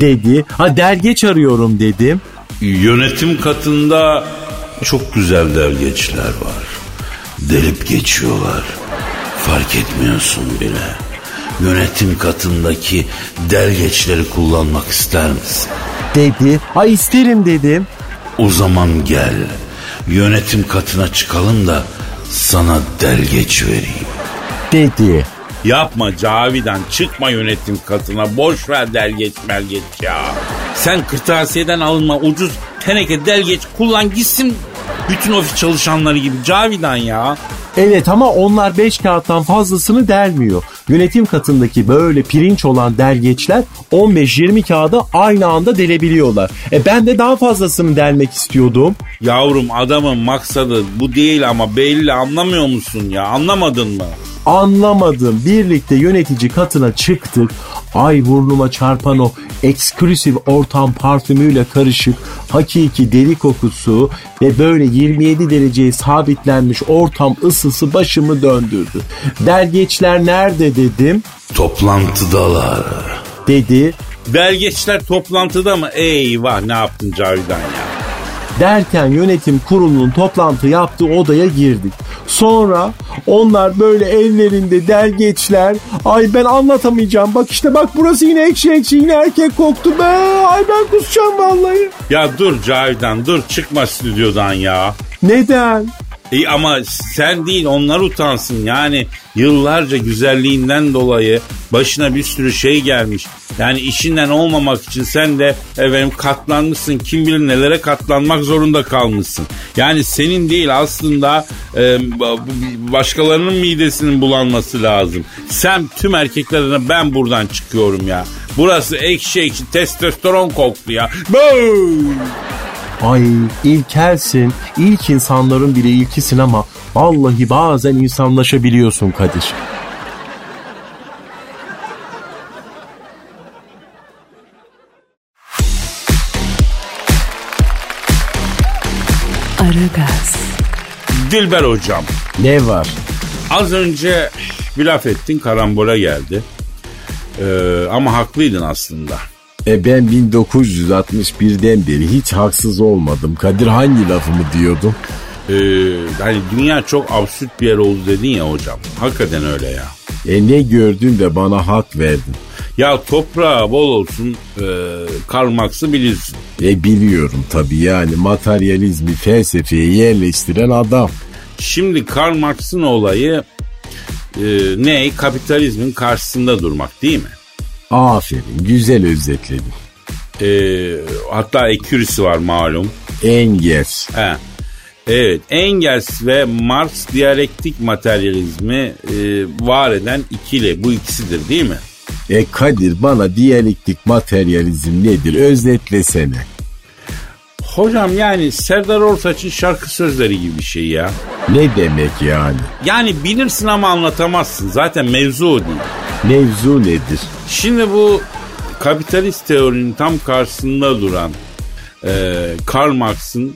Dedi. 0.00 0.44
Ha 0.52 0.76
dergeç 0.76 1.24
arıyorum 1.24 1.80
dedim. 1.80 2.20
Yönetim 2.60 3.40
katında 3.40 4.24
çok 4.84 5.14
güzel 5.14 5.54
dergeçler 5.54 6.18
var. 6.24 6.64
Delip 7.38 7.88
geçiyorlar. 7.88 8.62
Fark 9.38 9.76
etmiyorsun 9.76 10.44
bile. 10.60 10.96
Yönetim 11.60 12.18
katındaki 12.18 13.06
dergeçleri 13.50 14.30
kullanmak 14.30 14.88
ister 14.88 15.30
misin? 15.30 15.70
Dedi. 16.14 16.60
Ha 16.74 16.86
isterim 16.86 17.46
dedim. 17.46 17.86
O 18.38 18.48
zaman 18.50 19.04
gel. 19.04 19.34
Yönetim 20.08 20.68
katına 20.68 21.12
çıkalım 21.12 21.66
da 21.66 21.82
sana 22.30 22.78
dergeç 23.00 23.62
vereyim. 23.64 24.06
Dedi. 24.72 25.26
Yapma 25.64 26.16
Cavidan 26.16 26.80
çıkma 26.90 27.30
yönetim 27.30 27.78
katına 27.86 28.36
boş 28.36 28.68
ver 28.68 28.92
dergeç 28.92 29.32
melgeç 29.48 29.82
ya. 30.02 30.22
Sen 30.74 31.06
kırtasiyeden 31.06 31.80
alınma 31.80 32.16
ucuz 32.16 32.52
teneke 32.80 33.26
dergeç 33.26 33.60
kullan 33.78 34.14
gitsin 34.14 34.56
bütün 35.10 35.32
ofis 35.32 35.56
çalışanları 35.56 36.18
gibi 36.18 36.36
Cavidan 36.44 36.96
ya. 36.96 37.36
Evet 37.76 38.08
ama 38.08 38.30
onlar 38.30 38.78
5 38.78 38.98
kağıttan 38.98 39.42
fazlasını 39.42 40.08
delmiyor. 40.08 40.62
Yönetim 40.88 41.26
katındaki 41.26 41.88
böyle 41.88 42.22
pirinç 42.22 42.64
olan 42.64 42.98
dergeçler 42.98 43.62
15-20 43.92 44.62
kağıda 44.62 45.06
aynı 45.12 45.46
anda 45.46 45.76
delebiliyorlar. 45.76 46.50
E 46.72 46.84
ben 46.84 47.06
de 47.06 47.18
daha 47.18 47.36
fazlasını 47.36 47.96
delmek 47.96 48.32
istiyordum. 48.32 48.96
Yavrum 49.20 49.70
adamın 49.70 50.18
maksadı 50.18 50.84
bu 51.00 51.14
değil 51.14 51.48
ama 51.48 51.76
belli 51.76 52.12
anlamıyor 52.12 52.66
musun 52.66 53.10
ya 53.10 53.24
anlamadın 53.24 53.88
mı? 53.88 54.04
Anlamadım. 54.46 55.42
Birlikte 55.46 55.94
yönetici 55.94 56.50
katına 56.50 56.92
çıktık. 56.92 57.50
Ay 57.94 58.26
burnuma 58.26 58.70
çarpan 58.70 59.18
o 59.18 59.32
eksklusif 59.62 60.36
ortam 60.46 60.92
parfümüyle 60.92 61.64
karışık 61.74 62.14
hakiki 62.48 63.12
deri 63.12 63.34
kokusu 63.34 64.10
ve 64.42 64.58
böyle 64.58 64.84
27 64.84 65.50
dereceye 65.50 65.92
sabitlenmiş 65.92 66.82
ortam 66.88 67.36
ısısı 67.44 67.94
başımı 67.94 68.42
döndürdü. 68.42 69.00
Dergeçler 69.46 70.26
nerede 70.26 70.76
dedim. 70.76 71.22
Toplantıdalar. 71.54 72.84
Dedi. 73.48 73.94
Dergeçler 74.26 75.04
toplantıda 75.04 75.76
mı? 75.76 75.88
Eyvah 75.92 76.62
ne 76.62 76.72
yaptın 76.72 77.12
Cavidan 77.16 77.58
ya? 77.58 78.03
Derken 78.60 79.06
yönetim 79.06 79.60
kurulunun 79.68 80.10
toplantı 80.10 80.68
yaptığı 80.68 81.04
odaya 81.06 81.46
girdik. 81.46 81.92
Sonra 82.26 82.90
onlar 83.26 83.78
böyle 83.78 84.04
ellerinde 84.04 84.86
dergeçler. 84.86 85.76
Ay 86.04 86.34
ben 86.34 86.44
anlatamayacağım. 86.44 87.34
Bak 87.34 87.50
işte 87.50 87.74
bak 87.74 87.88
burası 87.96 88.26
yine 88.26 88.48
ekşi 88.48 88.72
ekşi 88.72 88.96
yine 88.96 89.12
erkek 89.12 89.56
koktu 89.56 89.98
be. 89.98 90.04
Ay 90.46 90.62
ben 90.68 90.98
kusacağım 90.98 91.38
vallahi. 91.38 91.90
Ya 92.10 92.28
dur 92.38 92.62
Cavidan 92.62 93.26
dur 93.26 93.40
çıkma 93.48 93.86
stüdyodan 93.86 94.52
ya. 94.52 94.94
Neden? 95.22 95.86
İyi 96.32 96.48
ama 96.48 96.78
sen 97.14 97.46
değil 97.46 97.66
onlar 97.66 98.00
utansın. 98.00 98.66
Yani 98.66 99.06
yıllarca 99.34 99.96
güzelliğinden 99.96 100.94
dolayı 100.94 101.40
başına 101.72 102.14
bir 102.14 102.22
sürü 102.22 102.52
şey 102.52 102.80
gelmiş. 102.80 103.26
Yani 103.58 103.80
işinden 103.80 104.28
olmamak 104.28 104.82
için 104.82 105.02
sen 105.02 105.38
de 105.38 105.56
efendim 105.78 106.10
katlanmışsın. 106.16 106.98
Kim 106.98 107.26
bilir 107.26 107.38
nelere 107.38 107.80
katlanmak 107.80 108.44
zorunda 108.44 108.82
kalmışsın. 108.82 109.46
Yani 109.76 110.04
senin 110.04 110.50
değil 110.50 110.78
aslında 110.78 111.46
e, 111.76 111.98
başkalarının 112.92 113.54
midesinin 113.54 114.20
bulanması 114.20 114.82
lazım. 114.82 115.24
Sen 115.48 115.88
tüm 115.96 116.14
erkeklerine 116.14 116.88
ben 116.88 117.14
buradan 117.14 117.46
çıkıyorum 117.46 118.08
ya. 118.08 118.24
Burası 118.56 118.96
ekşi 118.96 119.40
ekşi 119.40 119.70
testosteron 119.70 120.48
koktu 120.50 120.92
ya. 120.92 121.10
Boo! 121.28 122.14
Ay 123.04 123.22
ilkelsin. 123.64 124.52
İlk 124.76 125.10
insanların 125.10 125.74
bile 125.74 125.88
ilkisin 125.88 126.38
ama 126.38 126.64
vallahi 126.94 127.50
bazen 127.50 127.94
insanlaşabiliyorsun 127.94 129.10
Kadir. 129.10 129.44
Aragaz, 139.60 140.36
Dilber 141.30 141.62
hocam 141.64 142.04
Ne 142.38 142.66
var? 142.66 142.88
az 143.50 143.72
önce 143.72 144.30
bir 144.78 144.84
laf 144.84 145.06
ettin 145.06 145.38
karambola 145.38 145.96
geldi. 145.98 146.42
Ee, 147.40 147.86
ama 147.90 148.12
haklıydın 148.12 148.62
aslında. 148.62 149.18
E 149.66 149.84
ben 149.84 150.04
1961'den 150.04 151.86
beri 151.86 152.12
hiç 152.12 152.32
haksız 152.32 152.80
olmadım. 152.80 153.34
Kadir 153.34 153.66
hangi 153.66 154.08
lafımı 154.08 154.46
diyordum? 154.58 154.94
Ee, 155.48 155.52
hani 156.22 156.38
dünya 156.56 156.82
çok 156.82 157.12
absürt 157.12 157.60
bir 157.60 157.66
yer 157.66 157.76
oldu 157.76 157.98
dedin 158.06 158.28
ya 158.28 158.50
hocam. 158.50 158.78
Hakikaten 159.00 159.44
öyle 159.44 159.66
ya. 159.66 159.84
E 160.26 160.46
ne 160.46 160.62
gördün 160.62 161.18
de 161.18 161.36
bana 161.36 161.66
hak 161.66 161.98
verdin. 161.98 162.34
Ya 162.78 163.02
toprağa 163.02 163.70
bol 163.70 163.88
olsun 163.88 164.36
e, 164.60 164.66
Karl 165.28 165.50
Marx'ı 165.50 165.92
bilirsin. 165.92 166.36
E 166.62 166.84
biliyorum 166.84 167.44
tabii 167.50 167.78
yani 167.78 168.16
materyalizmi 168.16 169.14
felsefeye 169.14 169.92
yerleştiren 169.92 170.70
adam. 170.70 171.10
Şimdi 171.58 172.04
Karl 172.04 172.36
Marx'ın 172.36 172.82
olayı 172.82 173.44
e, 174.36 174.44
ne? 174.76 175.10
Kapitalizmin 175.16 175.92
karşısında 175.92 176.58
durmak 176.58 177.02
değil 177.02 177.18
mi? 177.18 177.30
Aferin 177.90 178.58
güzel 178.60 179.06
özetledin. 179.06 179.72
E, 180.40 180.48
hatta 181.30 181.68
ekürisi 181.68 182.22
var 182.22 182.36
malum. 182.36 182.90
Engels. 183.24 184.08
He. 184.14 184.36
Evet 185.06 185.40
Engels 185.50 186.22
ve 186.26 186.44
Marx 186.44 187.08
diyalektik 187.12 187.80
materyalizmi 187.80 188.74
e, 188.74 189.14
var 189.60 189.90
eden 189.90 190.20
ikili 190.30 190.84
bu 190.84 190.92
ikisidir 190.92 191.48
değil 191.48 191.68
mi? 191.68 191.78
E 192.30 192.44
Kadir 192.52 193.02
bana 193.02 193.36
diyalektik 193.36 194.06
materyalizm 194.06 195.04
nedir 195.04 195.34
özetlesene. 195.34 196.46
Hocam 197.62 198.18
yani 198.18 198.52
Serdar 198.52 199.00
Ortaç'ın 199.00 199.48
şarkı 199.48 199.90
sözleri 199.90 200.40
gibi 200.40 200.58
bir 200.58 200.62
şey 200.62 200.86
ya. 200.86 201.10
Ne 201.48 201.76
demek 201.76 202.10
yani? 202.22 202.56
Yani 202.84 203.24
bilirsin 203.24 203.66
ama 203.66 203.88
anlatamazsın. 203.88 204.70
Zaten 204.70 205.06
mevzu 205.10 205.46
o 205.46 205.58
değil. 205.58 205.78
Mevzu 206.28 206.82
nedir? 206.82 207.20
Şimdi 207.48 207.90
bu 207.90 208.20
kapitalist 208.80 209.46
teorinin 209.46 209.92
tam 209.92 210.18
karşısında 210.18 211.00
duran 211.00 211.30
e, 212.04 212.34
Karl 212.66 212.92
Marx'ın 212.92 213.54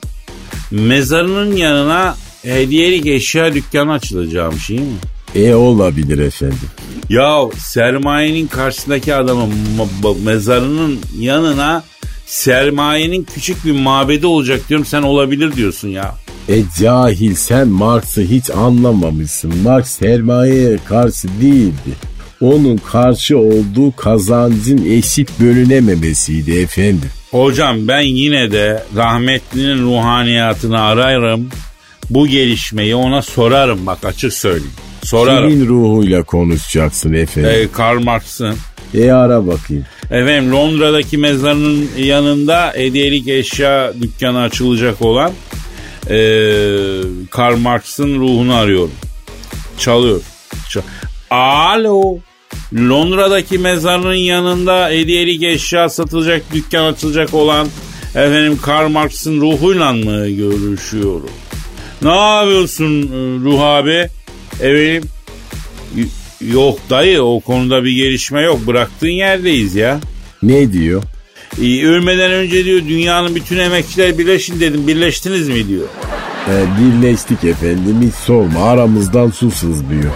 mezarının 0.71 1.57
yanına 1.57 2.17
hediyelik 2.43 3.07
eşya 3.07 3.55
dükkanı 3.55 3.93
açılacağım 3.93 4.59
şey 4.59 4.79
mi? 4.79 4.87
E 5.35 5.55
olabilir 5.55 6.19
efendim. 6.19 6.59
Ya 7.09 7.39
sermayenin 7.59 8.47
karşısındaki 8.47 9.15
adamın 9.15 9.53
mezarının 10.25 10.99
yanına 11.19 11.85
sermayenin 12.27 13.27
küçük 13.35 13.65
bir 13.65 13.73
mabedi 13.73 14.27
olacak 14.27 14.61
diyorum 14.69 14.87
sen 14.87 15.03
olabilir 15.03 15.57
diyorsun 15.57 15.89
ya. 15.89 16.15
E 16.49 16.63
cahil 16.81 17.35
sen 17.35 17.69
Marx'ı 17.69 18.21
hiç 18.21 18.51
anlamamışsın. 18.51 19.59
Marx 19.59 19.87
sermayeye 19.87 20.79
karşı 20.89 21.29
değildi. 21.41 21.91
Onun 22.41 22.77
karşı 22.77 23.39
olduğu 23.39 23.97
kazancın 23.97 24.85
eşit 24.91 25.41
bölünememesiydi 25.41 26.61
efendim. 26.61 27.11
Hocam 27.31 27.89
ben 27.89 28.01
yine 28.01 28.53
de 28.53 28.83
rahmetlinin 28.97 29.83
ruhaniyatını 29.83 30.81
ararım. 30.81 31.49
Bu 32.11 32.27
gelişmeyi 32.27 32.95
ona 32.95 33.23
sorarım 33.23 33.87
bak 33.87 34.05
açık 34.05 34.33
söyleyeyim. 34.33 34.73
Sorarım. 35.03 35.51
Kimin 35.51 35.67
ruhuyla 35.67 36.23
konuşacaksın 36.23 37.13
efendim? 37.13 37.51
Ee, 37.55 37.69
Karl 37.73 38.03
Marx'ın. 38.03 38.55
E 38.95 39.11
ara 39.11 39.47
bakayım. 39.47 39.85
Efendim 40.11 40.53
Londra'daki 40.53 41.19
mezarının 41.19 41.89
yanında 41.99 42.73
hediyelik 42.77 43.29
eşya 43.29 43.93
dükkanı 44.03 44.41
açılacak 44.41 45.03
olan 45.03 45.33
ee, 46.11 46.17
Karl 47.31 47.57
Marx'ın 47.57 48.21
ruhunu 48.21 48.55
arıyorum. 48.55 48.93
Çalıyor. 49.79 50.21
Çal- 50.71 50.83
Alo. 51.31 52.19
Londra'daki 52.75 53.59
mezarının 53.59 54.15
yanında 54.15 54.89
hediyelik 54.89 55.43
eşya 55.43 55.89
satılacak 55.89 56.43
dükkan 56.55 56.93
açılacak 56.93 57.35
olan 57.35 57.69
efendim 58.11 58.59
Karl 58.63 58.89
Marx'ın 58.89 59.41
ruhuyla 59.41 59.93
mı 59.93 60.29
görüşüyorum? 60.29 61.31
Ne 62.03 62.17
yapıyorsun 62.17 63.03
e, 63.03 63.45
Ruh 63.45 63.61
abi? 63.61 64.09
Efendim 64.61 65.09
Yok 66.41 66.79
dayı 66.91 67.23
o 67.23 67.41
konuda 67.41 67.85
bir 67.85 67.93
gelişme 67.93 68.43
yok. 68.43 68.67
Bıraktığın 68.67 69.09
yerdeyiz 69.09 69.75
ya. 69.75 70.01
Ne 70.43 70.73
diyor? 70.73 71.03
Ee, 71.63 71.87
ölmeden 71.87 72.31
önce 72.31 72.65
diyor 72.65 72.81
dünyanın 72.89 73.35
bütün 73.35 73.59
emekçiler 73.59 74.19
birleşin 74.19 74.61
dedim. 74.61 74.87
Birleştiniz 74.87 75.49
mi 75.49 75.69
diyor. 75.69 75.87
E, 76.49 76.55
birleştik 76.79 77.45
efendim 77.45 77.97
hiç 78.07 78.15
sorma 78.15 78.65
aramızdan 78.65 79.31
su 79.31 79.51
sızlıyor. 79.51 80.13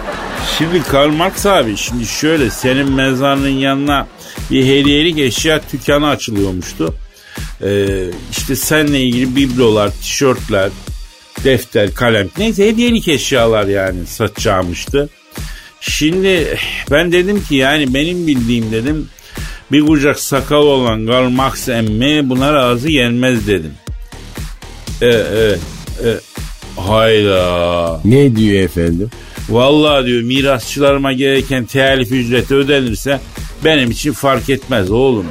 Şimdi 0.57 0.83
Karl 0.83 1.11
Marx 1.11 1.45
abi 1.45 1.77
şimdi 1.77 2.05
şöyle 2.05 2.49
senin 2.49 2.91
mezarının 2.91 3.47
yanına 3.47 4.07
bir 4.51 4.65
hediyelik 4.65 5.19
eşya 5.19 5.61
dükkanı 5.73 6.07
açılıyormuştu. 6.07 6.95
Ee, 7.63 8.05
işte 8.31 8.55
seninle 8.55 9.01
ilgili 9.01 9.35
biblolar, 9.35 9.91
tişörtler, 9.91 10.69
defter, 11.43 11.93
kalem 11.93 12.29
neyse 12.37 12.67
hediyelik 12.67 13.07
eşyalar 13.07 13.65
yani 13.65 14.05
satacağımıştı. 14.07 15.09
Şimdi 15.81 16.57
ben 16.91 17.11
dedim 17.11 17.43
ki 17.43 17.55
yani 17.55 17.93
benim 17.93 18.27
bildiğim 18.27 18.71
dedim 18.71 19.09
bir 19.71 19.85
kucak 19.85 20.19
sakal 20.19 20.63
olan 20.63 21.07
Karl 21.07 21.29
Marx 21.29 21.69
emmi 21.69 22.29
buna 22.29 22.53
razı 22.53 22.89
gelmez 22.89 23.47
dedim. 23.47 23.73
E, 25.01 25.07
e, 25.07 25.55
e, 26.03 26.09
hayda. 26.81 28.01
Ne 28.05 28.35
diyor 28.35 28.63
efendim? 28.63 29.09
Vallahi 29.49 30.05
diyor 30.05 30.21
mirasçılarıma 30.21 31.13
gereken 31.13 31.65
telif 31.65 32.11
ücreti 32.11 32.55
ödenirse 32.55 33.19
benim 33.65 33.91
için 33.91 34.11
fark 34.11 34.49
etmez 34.49 34.91
oğlum. 34.91 35.25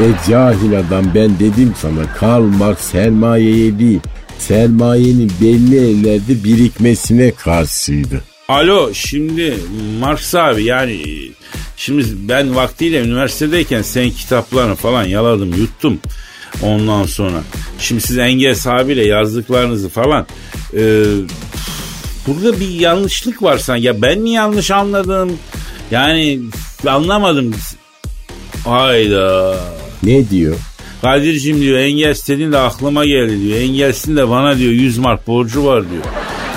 E 0.00 0.30
cahil 0.30 0.78
adam 0.78 1.04
ben 1.14 1.38
dedim 1.38 1.74
sana 1.80 2.14
Karl 2.14 2.42
Marx 2.42 2.78
sermayeye 2.78 3.78
değil 3.78 4.00
sermayenin 4.38 5.32
belli 5.40 5.76
ellerde 5.76 6.44
birikmesine 6.44 7.30
karşıydı. 7.30 8.22
Alo 8.48 8.94
şimdi 8.94 9.56
Marx 10.00 10.34
abi 10.34 10.64
yani 10.64 11.02
şimdi 11.76 12.04
ben 12.28 12.56
vaktiyle 12.56 13.00
üniversitedeyken 13.00 13.82
senin 13.82 14.10
kitaplarını 14.10 14.74
falan 14.74 15.04
yaladım 15.04 15.54
yuttum. 15.58 15.98
Ondan 16.62 17.04
sonra 17.04 17.42
şimdi 17.78 18.00
siz 18.00 18.18
Engels 18.18 18.66
abiyle 18.66 19.06
yazdıklarınızı 19.06 19.88
falan 19.88 20.26
e, 20.76 21.04
burada 22.26 22.60
bir 22.60 22.68
yanlışlık 22.68 23.42
var 23.42 23.58
sanki. 23.58 23.86
Ya 23.86 24.02
ben 24.02 24.18
mi 24.18 24.30
yanlış 24.30 24.70
anladım? 24.70 25.38
Yani 25.90 26.40
anlamadım. 26.86 27.54
Hayda. 28.64 29.56
Ne 30.02 30.30
diyor? 30.30 30.56
Kadir'cim 31.02 31.60
diyor 31.60 31.78
Engels 31.78 32.28
dedin 32.28 32.52
de 32.52 32.58
aklıma 32.58 33.04
geldi 33.04 33.42
diyor. 33.42 33.58
Engels'in 33.58 34.16
de 34.16 34.28
bana 34.28 34.58
diyor 34.58 34.72
100 34.72 34.98
mark 34.98 35.26
borcu 35.26 35.64
var 35.64 35.90
diyor. 35.90 36.04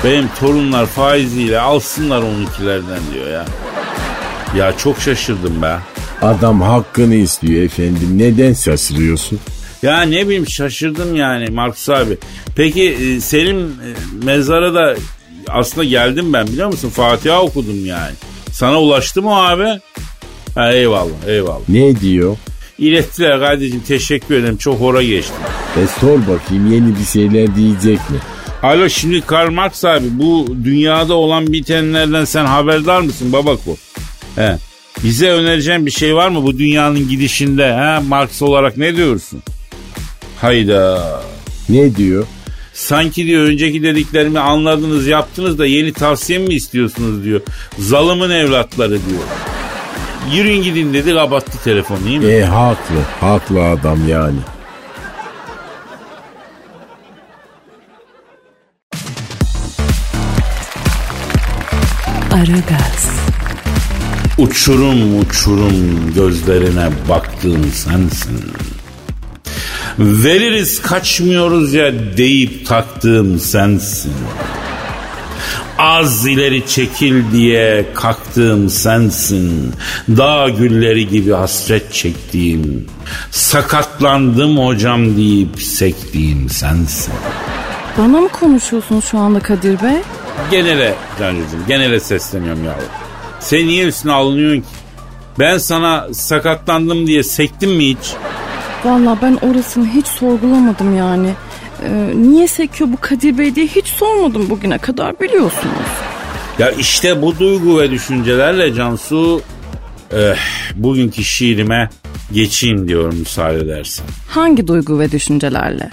Benim 0.04 0.30
torunlar 0.39 0.86
faiziyle 0.86 1.60
alsınlar 1.60 2.21
onunkilerden 2.21 2.99
diyor 3.13 3.28
ya. 3.32 3.45
Ya 4.58 4.78
çok 4.78 4.99
şaşırdım 4.99 5.62
be. 5.62 5.78
Adam 6.21 6.62
hakkını 6.62 7.15
istiyor 7.15 7.63
efendim. 7.63 8.10
Neden 8.13 8.54
şaşırıyorsun? 8.54 9.39
Ya 9.84 10.02
ne 10.02 10.26
bileyim 10.28 10.47
şaşırdım 10.47 11.15
yani 11.15 11.49
Markus 11.49 11.89
abi. 11.89 12.17
Peki 12.56 12.84
e, 12.84 13.19
senin 13.19 13.67
e, 13.67 13.89
mezara 14.23 14.73
da 14.73 14.95
aslında 15.49 15.84
geldim 15.84 16.34
ben 16.34 16.47
biliyor 16.47 16.67
musun? 16.67 16.89
Fatiha 16.89 17.41
okudum 17.41 17.86
yani. 17.86 18.13
Sana 18.51 18.82
ulaştı 18.82 19.21
mı 19.21 19.36
abi? 19.36 19.67
Ha, 20.56 20.73
eyvallah 20.73 21.27
eyvallah. 21.27 21.69
Ne 21.69 21.99
diyor? 21.99 22.38
İlettiler 22.79 23.39
kardeşim 23.39 23.79
teşekkür 23.88 24.36
ederim 24.36 24.58
çok 24.58 24.79
hora 24.82 25.03
geçtim. 25.03 25.36
E 25.84 25.99
sor 26.01 26.19
bakayım 26.19 26.71
yeni 26.73 26.99
bir 26.99 27.06
şeyler 27.06 27.56
diyecek 27.56 28.10
mi? 28.10 28.17
Alo 28.63 28.89
şimdi 28.89 29.21
Karl 29.21 29.51
Marx 29.51 29.86
abi 29.86 30.06
bu 30.12 30.47
dünyada 30.63 31.13
olan 31.13 31.47
bitenlerden 31.53 32.25
sen 32.25 32.45
haberdar 32.45 32.99
mısın 33.01 33.34
babako? 33.34 33.75
He. 34.36 34.58
Bize 35.03 35.29
önereceğin 35.29 35.86
bir 35.86 35.91
şey 35.91 36.15
var 36.15 36.29
mı 36.29 36.43
bu 36.43 36.58
dünyanın 36.58 37.10
gidişinde? 37.10 37.73
He? 37.73 37.99
Marx 38.08 38.41
olarak 38.41 38.77
ne 38.77 38.95
diyorsun? 38.95 39.43
Hayda. 40.41 41.21
Ne 41.69 41.95
diyor? 41.95 42.25
Sanki 42.84 43.26
diyor 43.26 43.43
önceki 43.43 43.84
dediklerimi 43.84 44.39
anladınız 44.39 45.08
yaptınız 45.08 45.60
da 45.60 45.65
yeni 45.65 45.93
tavsiye 45.93 46.39
mi 46.39 46.54
istiyorsunuz 46.54 47.24
diyor. 47.24 47.41
Zalımın 47.78 48.30
evlatları 48.30 48.89
diyor. 48.89 49.24
Yürüyün 50.34 50.63
gidin 50.63 50.93
dedi 50.93 51.13
kapattı 51.13 51.63
telefonu 51.63 52.06
değil 52.06 52.17
mi? 52.17 52.26
E 52.26 52.43
haklı 52.43 52.96
haklı 53.19 53.63
adam 53.63 54.08
yani. 54.10 54.39
Aragaz. 62.32 63.10
Uçurum 64.38 65.19
uçurum 65.19 66.13
gözlerine 66.15 66.89
baktığım 67.10 67.72
sensin. 67.74 68.41
Veririz 69.99 70.82
kaçmıyoruz 70.82 71.73
ya 71.73 71.93
deyip 72.17 72.67
taktığım 72.67 73.39
sensin. 73.39 74.13
Az 75.77 76.27
ileri 76.27 76.67
çekil 76.67 77.32
diye 77.32 77.86
kalktığım 77.95 78.69
sensin. 78.69 79.71
Dağ 80.10 80.49
gülleri 80.49 81.08
gibi 81.08 81.32
hasret 81.32 81.93
çektiğim. 81.93 82.86
Sakatlandım 83.32 84.58
hocam 84.58 85.17
deyip 85.17 85.62
sektiğim 85.62 86.49
sensin. 86.49 87.13
Bana 87.97 88.21
mı 88.21 88.29
konuşuyorsunuz 88.29 89.06
şu 89.06 89.17
anda 89.17 89.39
Kadir 89.39 89.82
Bey? 89.82 90.01
Genele 90.51 90.95
Cancucuğum 91.19 91.67
genele 91.67 91.99
sesleniyorum 91.99 92.63
yavrum. 92.65 92.84
Sen 93.39 93.67
niye 93.67 93.86
üstüne 93.88 94.12
alınıyorsun 94.12 94.62
ki? 94.62 94.67
Ben 95.39 95.58
sana 95.58 96.08
sakatlandım 96.13 97.08
diye 97.08 97.23
sektim 97.23 97.71
mi 97.71 97.89
hiç? 97.89 98.13
Valla 98.86 99.17
ben 99.22 99.38
orasını 99.50 99.88
hiç 99.88 100.08
sorgulamadım 100.08 100.98
yani. 100.98 101.30
Ee, 101.84 102.12
niye 102.15 102.48
sekiyor 102.48 102.89
bu 102.93 102.98
Kadir 103.02 103.38
Bey 103.38 103.56
diye 103.56 103.67
hiç 103.67 103.88
sormadım 103.88 104.50
bugüne 104.50 104.78
kadar 104.78 105.19
biliyorsunuz. 105.19 105.88
Ya 106.60 106.72
işte 106.72 107.22
bu 107.22 107.39
duygu 107.39 107.80
ve 107.80 107.91
düşüncelerle 107.91 108.74
Cansu 108.74 109.41
eh, 110.12 110.36
bugünkü 110.76 111.24
şiirime 111.24 111.89
geçeyim 112.32 112.88
diyorum 112.88 113.15
müsaade 113.15 113.60
edersen. 113.60 114.06
Hangi 114.30 114.67
duygu 114.67 115.00
ve 115.00 115.12
düşüncelerle? 115.12 115.89